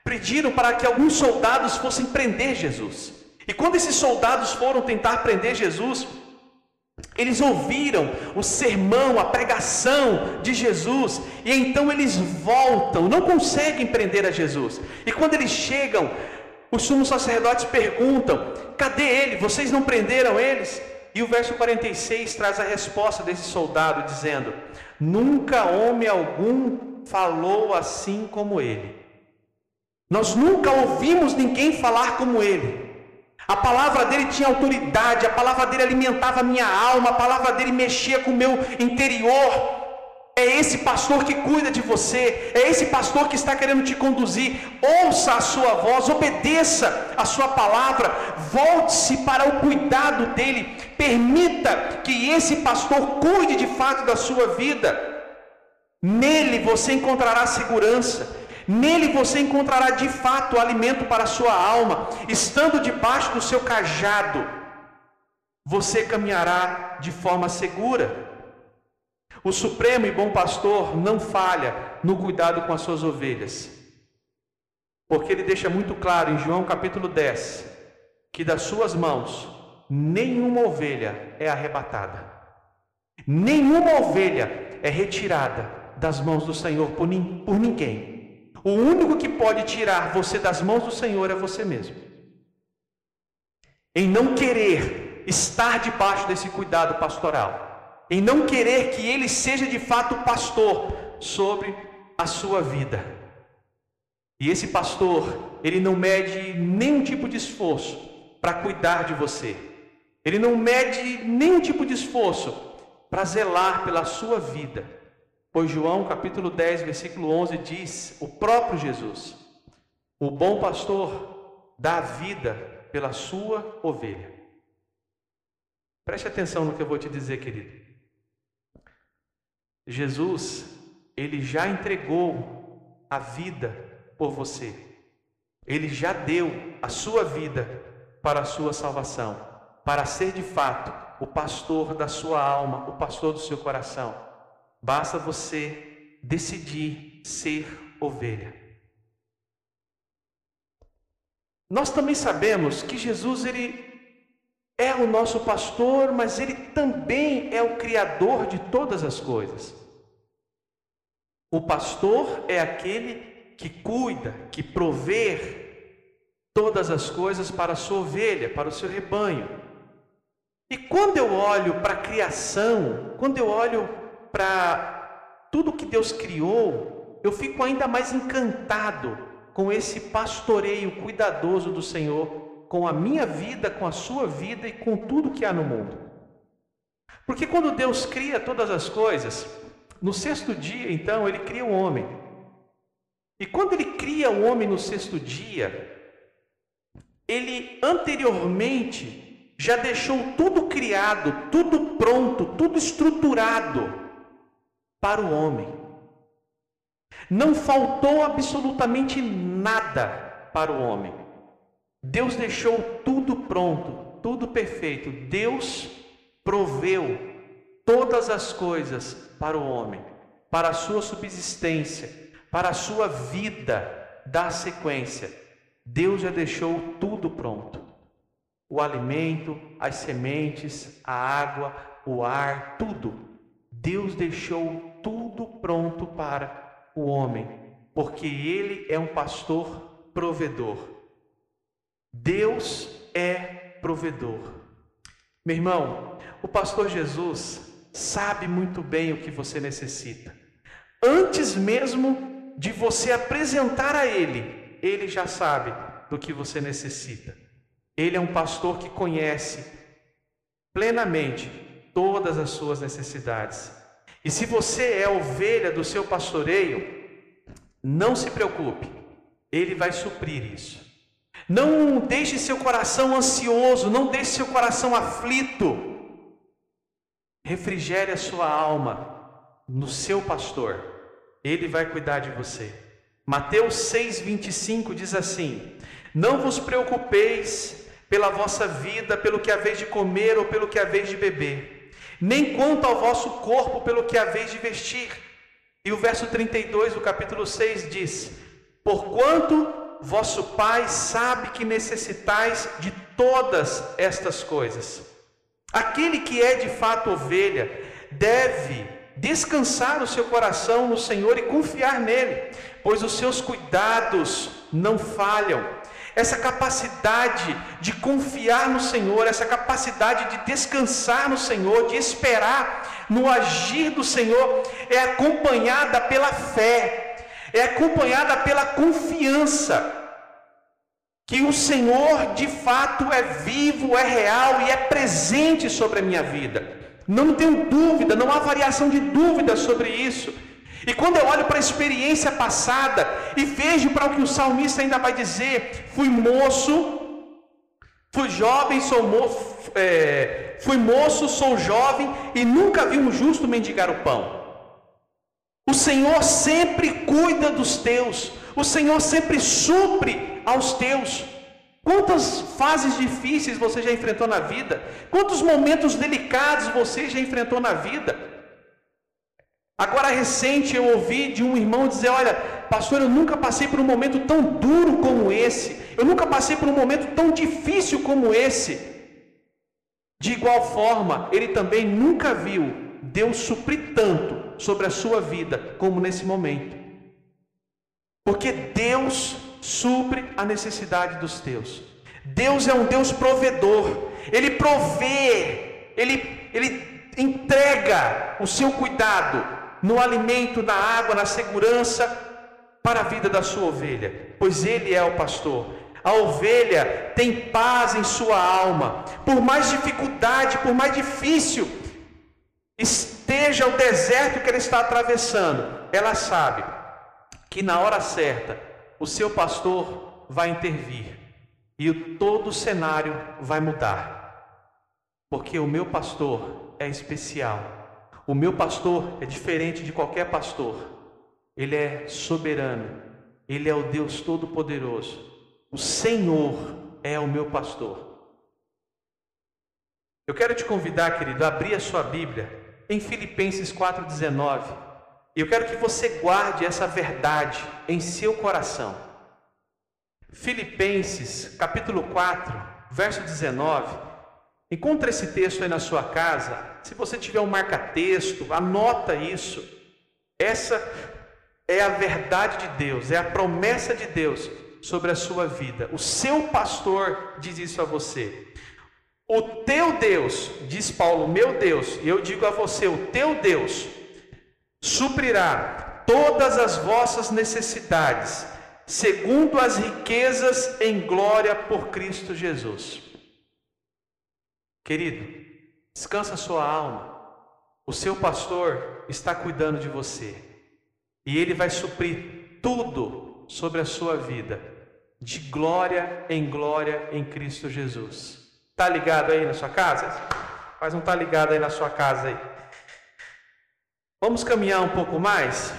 pediram 0.05 0.53
para 0.53 0.75
que 0.75 0.87
alguns 0.87 1.15
soldados 1.15 1.77
fossem 1.77 2.07
prender 2.07 2.55
Jesus. 2.55 3.13
E 3.47 3.53
quando 3.55 3.77
esses 3.77 3.95
soldados 3.95 4.53
foram 4.53 4.83
tentar 4.83 5.19
prender 5.19 5.55
Jesus, 5.55 6.07
eles 7.17 7.41
ouviram 7.41 8.11
o 8.37 8.43
sermão, 8.43 9.19
a 9.19 9.25
pregação 9.25 10.41
de 10.43 10.55
Jesus, 10.55 11.21
e 11.45 11.53
então 11.53 11.91
eles 11.91 12.17
voltam, 12.17 13.09
não 13.09 13.23
conseguem 13.23 13.87
prender 13.87 14.25
a 14.25 14.31
Jesus. 14.31 14.81
E 15.05 15.11
quando 15.11 15.35
eles 15.35 15.51
chegam, 15.51 16.11
os 16.71 16.83
sumos 16.83 17.09
sacerdotes 17.09 17.65
perguntam: 17.65 18.53
cadê 18.77 19.03
ele? 19.03 19.37
Vocês 19.37 19.73
não 19.73 19.83
prenderam 19.83 20.39
eles? 20.39 20.81
E 21.15 21.23
o 21.23 21.27
verso 21.27 21.55
46 21.55 22.35
traz 22.37 22.61
a 22.61 22.65
resposta 22.65 23.25
desse 23.25 23.43
soldado, 23.43 24.05
dizendo: 24.05 24.55
Nunca 25.01 25.65
homem 25.65 26.09
algum 26.09 27.05
falou 27.05 27.75
assim 27.75 28.29
como 28.31 28.61
ele. 28.61 28.95
Nós 30.11 30.35
nunca 30.35 30.71
ouvimos 30.71 31.35
ninguém 31.35 31.73
falar 31.73 32.17
como 32.17 32.43
ele. 32.43 32.88
A 33.49 33.57
palavra 33.57 34.05
dele 34.05 34.27
tinha 34.27 34.49
autoridade, 34.49 35.27
a 35.27 35.31
palavra 35.31 35.67
dele 35.67 35.85
alimentava 35.85 36.41
a 36.41 36.43
minha 36.43 36.67
alma, 36.67 37.11
a 37.11 37.15
palavra 37.15 37.53
dele 37.53 37.73
mexia 37.73 38.19
com 38.21 38.33
o 38.33 38.37
meu 38.37 38.59
interior. 38.79 39.51
É 40.37 40.45
esse 40.61 40.79
pastor 40.79 41.25
que 41.25 41.35
cuida 41.35 41.71
de 41.71 41.81
você, 41.81 42.53
é 42.55 42.69
esse 42.69 42.87
pastor 42.87 43.27
que 43.27 43.35
está 43.35 43.57
querendo 43.57 43.83
te 43.83 43.95
conduzir. 43.97 44.57
Ouça 45.03 45.33
a 45.35 45.41
sua 45.41 45.75
voz, 45.87 46.09
obedeça 46.09 47.15
a 47.17 47.25
sua 47.25 47.49
palavra, 47.49 48.15
volte-se 48.53 49.17
para 49.29 49.49
o 49.49 49.61
cuidado 49.61 50.27
dele, 50.35 50.79
Permita 50.99 52.01
que 52.03 52.31
esse 52.31 52.57
pastor 52.57 53.21
cuide 53.21 53.55
de 53.55 53.69
fato 53.69 54.05
da 54.05 54.17
sua 54.17 54.49
vida. 54.57 54.89
Nele 56.03 56.59
você 56.59 56.93
encontrará 56.93 57.47
segurança. 57.47 58.37
Nele 58.69 59.15
você 59.15 59.41
encontrará 59.41 59.93
de 59.93 60.11
fato 60.11 60.61
alimento 60.61 61.07
para 61.07 61.25
a 61.25 61.27
sua 61.27 61.55
alma. 61.55 62.11
Estando 62.29 62.83
debaixo 62.83 63.33
do 63.33 63.41
seu 63.41 63.61
cajado, 63.61 64.47
você 65.65 66.05
caminhará 66.05 66.99
de 67.01 67.11
forma 67.11 67.49
segura. 67.49 68.29
O 69.43 69.53
Supremo 69.53 70.05
e 70.05 70.13
bom 70.13 70.33
pastor 70.33 70.95
não 70.95 71.19
falha 71.19 71.75
no 72.05 72.19
cuidado 72.19 72.67
com 72.67 72.73
as 72.75 72.83
suas 72.83 73.03
ovelhas. 73.03 73.71
Porque 75.09 75.33
ele 75.33 75.45
deixa 75.45 75.71
muito 75.71 75.95
claro 75.95 76.33
em 76.33 76.39
João 76.39 76.65
capítulo 76.65 77.09
10 77.09 77.65
que 78.31 78.45
das 78.45 78.63
suas 78.63 78.95
mãos 78.95 79.49
nenhuma 79.89 80.61
ovelha 80.61 81.37
é 81.41 81.49
arrebatada. 81.49 82.23
Nenhuma 83.27 84.01
ovelha 84.01 84.79
é 84.83 84.91
retirada 84.91 85.71
das 85.97 86.21
mãos 86.21 86.45
do 86.45 86.53
Senhor 86.53 86.91
por, 86.91 87.09
por 87.47 87.59
ninguém. 87.59 88.18
O 88.65 88.71
único 88.71 89.17
que 89.17 89.29
pode 89.29 89.65
tirar 89.65 90.13
você 90.13 90.39
das 90.39 90.61
mãos 90.61 90.83
do 90.83 90.91
Senhor 90.91 91.31
é 91.31 91.35
você 91.35 91.65
mesmo. 91.65 91.97
Em 93.95 94.09
não 94.09 94.35
querer 94.35 95.25
estar 95.27 95.79
debaixo 95.79 96.27
desse 96.27 96.49
cuidado 96.49 96.99
pastoral, 96.99 98.07
em 98.11 98.21
não 98.21 98.47
querer 98.47 98.91
que 98.95 99.07
ele 99.07 99.29
seja 99.29 99.67
de 99.67 99.79
fato 99.79 100.25
pastor 100.25 100.97
sobre 101.21 101.75
a 102.17 102.27
sua 102.27 102.63
vida. 102.63 103.05
E 104.41 104.51
esse 104.51 104.69
pastor, 104.69 105.61
ele 105.65 105.81
não 105.81 105.97
mede 105.97 106.55
nenhum 106.55 107.03
tipo 107.03 107.29
de 107.29 107.37
esforço 107.37 107.97
para 108.41 108.55
cuidar 108.55 109.05
de 109.05 109.15
você. 109.15 109.57
Ele 110.25 110.39
não 110.39 110.57
mede 110.57 111.25
nenhum 111.25 111.61
tipo 111.61 111.85
de 111.85 111.95
esforço 111.95 112.53
para 113.11 113.25
zelar 113.25 113.85
pela 113.85 114.05
sua 114.05 114.39
vida. 114.39 114.98
Pois 115.59 115.73
João 115.73 116.07
capítulo 116.07 116.51
10, 116.51 116.83
versículo 116.83 117.33
11 117.33 117.59
diz: 117.59 118.17
o 118.21 118.29
próprio 118.29 118.79
Jesus, 118.79 119.37
o 120.21 120.31
bom 120.31 120.61
pastor, 120.61 121.75
dá 121.77 122.01
vida 122.01 122.55
pela 122.93 123.13
sua 123.13 123.81
ovelha. 123.83 124.33
Preste 126.05 126.29
atenção 126.29 126.65
no 126.65 126.75
que 126.75 126.81
eu 126.81 126.87
vou 126.87 126.97
te 126.97 127.09
dizer, 127.09 127.39
querido. 127.39 127.77
Jesus, 129.85 130.79
ele 131.17 131.43
já 131.43 131.67
entregou 131.67 133.05
a 133.11 133.19
vida 133.19 133.71
por 134.17 134.31
você. 134.31 134.73
Ele 135.67 135.89
já 135.89 136.13
deu 136.13 136.53
a 136.81 136.89
sua 136.89 137.25
vida 137.25 137.65
para 138.23 138.43
a 138.43 138.45
sua 138.45 138.73
salvação, 138.73 139.45
para 139.85 140.05
ser 140.05 140.31
de 140.31 140.43
fato 140.43 140.93
o 141.21 141.27
pastor 141.27 141.97
da 141.97 142.07
sua 142.07 142.41
alma, 142.41 142.89
o 142.89 142.97
pastor 142.97 143.33
do 143.33 143.41
seu 143.41 143.59
coração. 143.59 144.28
Basta 144.83 145.19
você 145.19 146.19
decidir 146.23 147.23
ser 147.25 147.67
ovelha. 148.01 148.55
Nós 151.71 151.91
também 151.91 152.15
sabemos 152.15 152.83
que 152.83 152.97
Jesus 152.97 153.45
ele 153.45 153.89
é 154.79 154.95
o 154.95 155.07
nosso 155.07 155.41
pastor, 155.41 156.13
mas 156.13 156.39
ele 156.39 156.55
também 156.55 157.53
é 157.53 157.61
o 157.61 157.77
criador 157.77 158.47
de 158.47 158.59
todas 158.71 159.03
as 159.03 159.21
coisas. 159.21 159.75
O 161.51 161.61
pastor 161.61 162.45
é 162.49 162.61
aquele 162.61 163.55
que 163.57 163.69
cuida, 163.69 164.33
que 164.53 164.63
provê 164.63 165.67
todas 166.55 166.91
as 166.91 167.11
coisas 167.11 167.51
para 167.51 167.73
a 167.73 167.77
sua 167.77 167.99
ovelha, 168.01 168.53
para 168.53 168.69
o 168.69 168.73
seu 168.73 168.89
rebanho. 168.89 169.49
E 170.71 170.77
quando 170.77 171.17
eu 171.17 171.33
olho 171.33 171.81
para 171.81 171.95
a 171.95 172.03
criação, 172.03 173.15
quando 173.19 173.39
eu 173.39 173.49
olho 173.49 173.89
para 174.33 175.49
tudo 175.51 175.73
que 175.73 175.87
Deus 175.87 176.13
criou, 176.13 177.21
eu 177.23 177.33
fico 177.33 177.63
ainda 177.63 177.89
mais 177.89 178.13
encantado 178.13 179.19
com 179.53 179.73
esse 179.73 180.01
pastoreio 180.01 181.03
cuidadoso 181.03 181.73
do 181.73 181.83
Senhor, 181.83 182.27
com 182.69 182.87
a 182.87 182.93
minha 182.93 183.27
vida, 183.27 183.71
com 183.71 183.87
a 183.87 183.93
sua 183.93 184.27
vida 184.27 184.69
e 184.69 184.73
com 184.73 184.97
tudo 184.97 185.31
que 185.31 185.45
há 185.45 185.53
no 185.53 185.65
mundo. 185.65 185.99
Porque 187.27 187.47
quando 187.47 187.73
Deus 187.73 188.07
cria 188.07 188.39
todas 188.39 188.71
as 188.71 188.89
coisas, 188.89 189.47
no 190.01 190.13
sexto 190.13 190.55
dia, 190.55 190.93
então, 190.93 191.29
ele 191.29 191.41
cria 191.41 191.65
o 191.65 191.73
homem. 191.73 192.07
E 193.41 193.47
quando 193.47 193.73
ele 193.73 193.97
cria 193.97 194.31
o 194.31 194.45
homem 194.45 194.69
no 194.69 194.79
sexto 194.79 195.19
dia, 195.19 195.97
ele 197.27 197.79
anteriormente 197.83 199.55
já 199.59 199.77
deixou 199.77 200.19
tudo 200.37 200.67
criado, 200.67 201.51
tudo 201.51 201.97
pronto, 201.97 202.45
tudo 202.57 202.79
estruturado 202.79 204.08
para 205.01 205.21
o 205.21 205.33
homem. 205.33 205.69
Não 207.31 207.55
faltou 207.55 208.23
absolutamente 208.23 209.21
nada 209.21 210.51
para 210.53 210.73
o 210.73 210.83
homem. 210.83 211.15
Deus 212.03 212.37
deixou 212.37 212.81
tudo 213.05 213.37
pronto, 213.37 214.21
tudo 214.23 214.49
perfeito. 214.49 215.11
Deus 215.29 215.91
proveu 216.43 217.19
todas 217.85 218.31
as 218.31 218.53
coisas 218.53 219.15
para 219.39 219.59
o 219.59 219.69
homem, 219.69 220.05
para 220.51 220.69
a 220.69 220.75
sua 220.75 221.03
subsistência, 221.03 222.31
para 222.51 222.71
a 222.71 222.75
sua 222.75 223.09
vida 223.09 224.23
da 224.27 224.51
sequência. 224.51 225.31
Deus 225.85 226.23
já 226.23 226.31
deixou 226.31 226.95
tudo 227.01 227.31
pronto: 227.31 227.85
o 228.69 228.81
alimento, 228.81 229.59
as 229.79 229.97
sementes, 229.97 231.01
a 231.05 231.13
água, 231.13 231.77
o 232.07 232.23
ar, 232.25 232.77
tudo. 232.79 233.29
Deus 233.71 234.15
deixou 234.15 234.88
tudo 235.09 235.47
pronto 235.47 236.07
para 236.07 236.91
o 236.95 237.07
homem, 237.07 237.49
porque 237.95 238.27
Ele 238.27 238.87
é 238.91 238.99
um 238.99 239.07
pastor 239.07 240.11
provedor. 240.13 240.77
Deus 242.13 242.91
é 243.15 243.79
provedor. 243.81 244.53
Meu 245.47 245.57
irmão, 245.57 246.19
o 246.43 246.49
pastor 246.49 246.91
Jesus 246.91 247.73
sabe 247.91 248.47
muito 248.47 248.83
bem 248.83 249.15
o 249.15 249.23
que 249.23 249.31
você 249.31 249.59
necessita. 249.59 250.37
Antes 251.03 251.57
mesmo 251.57 252.53
de 252.59 252.71
você 252.71 253.11
apresentar 253.13 253.97
a 253.97 254.05
Ele, 254.05 254.79
ele 254.83 255.09
já 255.09 255.27
sabe 255.27 255.73
do 256.11 256.19
que 256.19 256.35
você 256.35 256.61
necessita. 256.61 257.35
Ele 257.97 258.19
é 258.19 258.21
um 258.21 258.35
pastor 258.35 258.79
que 258.79 258.91
conhece 258.91 259.73
plenamente 260.75 261.51
todas 261.95 262.37
as 262.37 262.51
suas 262.51 262.83
necessidades. 262.83 263.78
E 264.25 264.31
se 264.31 264.47
você 264.47 265.01
é 265.01 265.09
ovelha 265.09 265.71
do 265.71 265.85
seu 265.85 266.05
pastoreio, 266.05 266.99
não 267.83 268.17
se 268.17 268.31
preocupe, 268.31 268.91
ele 269.51 269.75
vai 269.75 269.93
suprir 269.93 270.53
isso. 270.53 270.87
Não 271.49 272.01
deixe 272.01 272.39
seu 272.39 272.59
coração 272.59 273.17
ansioso, 273.17 273.89
não 273.89 274.09
deixe 274.09 274.33
seu 274.33 274.47
coração 274.47 274.95
aflito. 274.95 275.77
Refrigere 277.45 278.13
a 278.13 278.17
sua 278.17 278.47
alma 278.47 279.17
no 279.67 279.87
seu 279.87 280.21
pastor, 280.21 280.83
ele 281.43 281.69
vai 281.69 281.91
cuidar 281.91 282.19
de 282.19 282.31
você. 282.31 282.75
Mateus 283.25 283.75
6:25 283.93 284.95
diz 284.95 285.15
assim: 285.15 285.77
Não 286.15 286.41
vos 286.41 286.59
preocupeis 286.59 287.87
pela 288.09 288.31
vossa 288.31 288.67
vida, 288.67 289.17
pelo 289.17 289.39
que 289.39 289.51
haveis 289.51 289.79
de 289.79 289.87
comer 289.87 290.39
ou 290.39 290.47
pelo 290.47 290.69
que 290.69 290.79
haveis 290.79 291.09
de 291.09 291.17
beber, 291.17 291.78
nem 292.21 292.55
quanto 292.55 292.87
ao 292.87 293.01
vosso 293.01 293.31
corpo, 293.31 293.81
pelo 293.83 294.05
que 294.05 294.19
haveis 294.19 294.51
de 294.51 294.59
vestir. 294.59 295.11
E 295.85 295.93
o 295.93 295.97
verso 295.97 296.27
32 296.27 296.95
do 296.95 297.01
capítulo 297.01 297.47
6 297.47 297.91
diz: 297.91 298.31
Porquanto 298.83 299.73
vosso 300.01 300.43
Pai 300.45 300.89
sabe 300.89 301.51
que 301.51 301.65
necessitais 301.65 302.69
de 302.81 302.91
todas 303.17 303.83
estas 303.97 304.43
coisas. 304.43 305.03
Aquele 305.73 306.21
que 306.21 306.41
é 306.41 306.55
de 306.57 306.69
fato 306.69 307.11
ovelha 307.11 307.71
deve 308.11 308.87
descansar 309.17 310.03
o 310.03 310.07
seu 310.07 310.25
coração 310.25 310.89
no 310.89 310.97
Senhor 310.97 311.37
e 311.37 311.43
confiar 311.43 312.01
nele, 312.01 312.51
pois 312.83 313.03
os 313.03 313.13
seus 313.13 313.41
cuidados 313.41 314.51
não 314.73 314.99
falham. 314.99 315.78
Essa 316.23 316.37
capacidade 316.37 317.57
de 317.81 317.93
confiar 317.93 318.69
no 318.69 318.81
Senhor, 318.81 319.25
essa 319.29 319.47
capacidade 319.47 320.23
de 320.31 320.47
descansar 320.47 321.29
no 321.31 321.39
Senhor, 321.39 321.87
de 321.87 321.95
esperar 321.95 323.07
no 323.09 323.31
agir 323.31 323.91
do 323.91 324.03
Senhor, 324.03 324.65
é 324.91 324.99
acompanhada 324.99 326.01
pela 326.01 326.33
fé, 326.33 327.25
é 327.53 327.63
acompanhada 327.63 328.37
pela 328.39 328.67
confiança 328.67 329.77
que 331.25 331.43
o 331.43 331.53
Senhor 331.53 332.35
de 332.35 332.49
fato 332.49 333.13
é 333.13 333.23
vivo, 333.23 333.97
é 333.97 334.03
real 334.03 334.63
e 334.63 334.71
é 334.71 334.77
presente 334.77 335.71
sobre 335.71 336.01
a 336.01 336.03
minha 336.03 336.25
vida. 336.25 336.67
Não 337.07 337.35
tenho 337.35 337.67
dúvida, 337.67 338.17
não 338.17 338.33
há 338.33 338.41
variação 338.41 338.89
de 338.89 338.99
dúvida 338.99 339.55
sobre 339.55 339.89
isso. 339.89 340.35
E 340.87 340.95
quando 340.95 341.17
eu 341.19 341.27
olho 341.27 341.45
para 341.45 341.59
a 341.59 341.61
experiência 341.61 342.33
passada 342.33 343.07
e 343.37 343.45
vejo 343.45 343.91
para 343.91 344.07
o 344.07 344.15
que 344.15 344.23
o 344.23 344.27
salmista 344.27 344.81
ainda 344.81 344.99
vai 344.99 345.13
dizer, 345.13 345.88
fui 345.99 346.09
moço, 346.09 346.75
Fui 348.11 348.29
jovem, 348.31 348.81
sou 348.81 349.03
moço, 349.03 349.71
é, 349.75 350.57
fui 350.61 350.79
moço, 350.79 351.29
sou 351.29 351.59
jovem 351.59 352.09
e 352.35 352.43
nunca 352.43 352.87
vi 352.87 352.99
um 352.99 353.13
justo 353.13 353.47
mendigar 353.47 353.91
o 353.91 354.03
pão. 354.03 354.21
O 355.69 355.75
Senhor 355.75 356.23
sempre 356.23 356.91
cuida 357.11 357.51
dos 357.51 357.77
teus, 357.77 358.33
o 358.57 358.65
Senhor 358.65 358.99
sempre 359.01 359.39
supre 359.39 360.43
aos 360.47 360.73
teus. 360.73 361.23
Quantas 361.85 362.41
fases 362.57 362.97
difíceis 362.97 363.59
você 363.59 363.83
já 363.83 363.93
enfrentou 363.93 364.27
na 364.27 364.41
vida? 364.41 364.83
Quantos 365.11 365.43
momentos 365.43 365.95
delicados 365.95 366.69
você 366.69 367.11
já 367.11 367.21
enfrentou 367.21 367.61
na 367.61 367.75
vida? 367.75 368.17
Agora 369.79 370.09
recente 370.09 370.75
eu 370.75 370.87
ouvi 370.95 371.33
de 371.33 371.45
um 371.45 371.57
irmão 371.57 371.87
dizer: 371.87 372.09
Olha, 372.09 372.35
pastor, 372.69 373.03
eu 373.03 373.09
nunca 373.09 373.37
passei 373.37 373.69
por 373.69 373.79
um 373.79 373.85
momento 373.85 374.21
tão 374.27 374.43
duro 374.43 374.97
como 374.99 375.31
esse, 375.31 375.88
eu 375.99 376.05
nunca 376.05 376.27
passei 376.27 376.57
por 376.57 376.69
um 376.69 376.73
momento 376.73 377.15
tão 377.15 377.33
difícil 377.33 378.03
como 378.05 378.33
esse. 378.33 378.97
De 380.23 380.33
igual 380.33 380.73
forma, 380.73 381.29
ele 381.33 381.49
também 381.49 381.85
nunca 381.85 382.35
viu 382.35 382.73
Deus 383.03 383.37
suprir 383.39 383.95
tanto 383.95 384.63
sobre 384.63 384.87
a 384.87 384.91
sua 384.91 385.21
vida 385.21 385.59
como 385.79 386.01
nesse 386.01 386.25
momento. 386.25 386.77
Porque 388.25 388.53
Deus 388.53 389.37
supre 389.61 390.25
a 390.37 390.45
necessidade 390.45 391.19
dos 391.19 391.41
teus. 391.41 391.83
Deus 392.25 392.69
é 392.69 392.75
um 392.75 392.85
Deus 392.85 393.11
provedor. 393.11 394.11
Ele 394.33 394.53
provê, 394.53 395.93
ele, 395.97 396.49
ele 396.55 397.11
entrega 397.17 398.37
o 398.39 398.47
seu 398.47 398.71
cuidado 398.73 399.45
no 399.83 399.99
alimento, 399.99 400.63
na 400.63 400.75
água, 400.75 401.15
na 401.15 401.27
segurança 401.27 402.07
para 402.83 403.01
a 403.01 403.05
vida 403.05 403.29
da 403.29 403.43
sua 403.43 403.69
ovelha, 403.69 404.35
pois 404.39 404.65
ele 404.65 404.95
é 404.95 405.03
o 405.03 405.17
pastor. 405.17 405.67
A 406.09 406.13
ovelha 406.13 407.13
tem 407.15 407.51
paz 407.51 407.95
em 407.95 408.03
sua 408.03 408.41
alma, 408.41 409.05
por 409.27 409.41
mais 409.43 409.71
dificuldade, 409.71 410.57
por 410.59 410.73
mais 410.73 410.95
difícil 410.95 411.69
esteja 412.79 413.67
o 413.67 413.77
deserto 413.77 414.41
que 414.41 414.49
ela 414.49 414.57
está 414.57 414.81
atravessando, 414.81 415.89
ela 415.93 416.15
sabe 416.15 416.65
que 417.51 417.61
na 417.61 417.81
hora 417.81 418.01
certa 418.01 418.59
o 418.99 419.07
seu 419.07 419.29
pastor 419.29 420.25
vai 420.31 420.49
intervir 420.49 421.19
e 421.79 421.93
todo 421.93 422.49
o 422.49 422.53
cenário 422.53 423.15
vai 423.41 423.61
mudar, 423.61 424.47
porque 425.29 425.59
o 425.59 425.67
meu 425.67 425.85
pastor 425.87 426.77
é 426.79 426.89
especial 426.89 427.79
o 428.29 428.35
meu 428.35 428.53
pastor 428.53 429.05
é 429.23 429.25
diferente 429.25 429.83
de 429.83 429.91
qualquer 429.91 430.31
pastor. 430.31 430.77
Ele 431.57 431.75
é 431.75 432.07
soberano. 432.09 433.03
Ele 433.49 433.71
é 433.71 433.75
o 433.75 433.85
Deus 433.85 434.21
Todo-Poderoso. 434.21 435.28
O 435.71 435.77
Senhor 435.77 436.99
é 437.03 437.19
o 437.19 437.29
meu 437.29 437.51
pastor. 437.51 438.07
Eu 440.27 440.35
quero 440.35 440.55
te 440.55 440.65
convidar, 440.65 441.19
querido, 441.19 441.45
a 441.45 441.49
abrir 441.49 441.75
a 441.75 441.81
sua 441.81 442.03
Bíblia 442.03 442.85
em 442.89 442.99
Filipenses 442.99 443.71
4,19. 443.73 444.65
E 445.37 445.41
eu 445.41 445.49
quero 445.49 445.67
que 445.67 445.77
você 445.77 446.21
guarde 446.21 446.65
essa 446.65 446.87
verdade 446.87 447.63
em 447.87 448.01
seu 448.01 448.35
coração. 448.39 448.97
Filipenses, 450.33 451.55
capítulo 451.57 452.03
4, 452.05 452.55
verso 452.91 453.21
19. 453.21 453.95
Encontre 454.71 455.11
esse 455.11 455.33
texto 455.33 455.63
aí 455.63 455.69
na 455.69 455.79
sua 455.79 456.03
casa. 456.03 456.79
Se 456.83 456.95
você 456.95 457.19
tiver 457.19 457.41
um 457.41 457.47
marca-texto, 457.47 458.53
anota 458.53 459.15
isso. 459.15 459.67
Essa 460.39 460.77
é 461.67 461.83
a 461.83 461.91
verdade 461.91 462.67
de 462.67 462.77
Deus, 462.77 463.11
é 463.11 463.19
a 463.19 463.31
promessa 463.31 463.95
de 463.95 464.07
Deus 464.07 464.51
sobre 464.83 465.11
a 465.11 465.17
sua 465.17 465.47
vida. 465.47 465.89
O 465.93 465.99
seu 465.99 466.49
pastor 466.49 467.35
diz 467.41 467.59
isso 467.59 467.81
a 467.81 467.85
você. 467.85 468.49
O 469.27 469.43
teu 469.65 469.99
Deus, 469.99 470.51
diz 470.69 470.91
Paulo, 470.91 471.29
meu 471.29 471.59
Deus, 471.59 471.99
e 472.03 472.09
eu 472.09 472.21
digo 472.21 472.47
a 472.47 472.51
você, 472.51 472.87
o 472.87 473.09
teu 473.09 473.41
Deus 473.43 473.87
suprirá 474.83 476.05
todas 476.07 476.57
as 476.59 476.79
vossas 476.79 477.31
necessidades, 477.31 478.47
segundo 478.87 479.59
as 479.59 479.77
riquezas 479.77 480.81
em 480.81 481.07
glória 481.07 481.55
por 481.55 481.89
Cristo 481.89 482.35
Jesus. 482.35 483.03
Querido, 484.83 485.27
descansa 485.95 486.35
sua 486.35 486.65
alma. 486.65 487.15
O 487.87 487.93
seu 487.93 488.17
pastor 488.17 489.05
está 489.09 489.35
cuidando 489.35 489.79
de 489.79 489.89
você. 489.89 490.35
E 491.27 491.37
ele 491.37 491.53
vai 491.53 491.69
suprir 491.69 492.59
tudo 492.63 493.28
sobre 493.49 493.81
a 493.81 493.85
sua 493.85 494.17
vida, 494.17 494.61
de 495.21 495.39
glória 495.41 496.25
em 496.29 496.49
glória 496.49 497.09
em 497.11 497.25
Cristo 497.25 497.69
Jesus. 497.69 498.39
Tá 498.77 498.89
ligado 498.89 499.33
aí 499.33 499.45
na 499.45 499.55
sua 499.55 499.69
casa? 499.69 500.15
Mas 500.81 500.95
não 500.95 501.01
tá 501.01 501.15
ligado 501.15 501.53
aí 501.53 501.59
na 501.59 501.71
sua 501.71 501.91
casa 501.91 502.29
aí. 502.29 502.37
Vamos 504.23 504.45
caminhar 504.45 504.83
um 504.83 504.91
pouco 504.91 505.19
mais? 505.19 505.73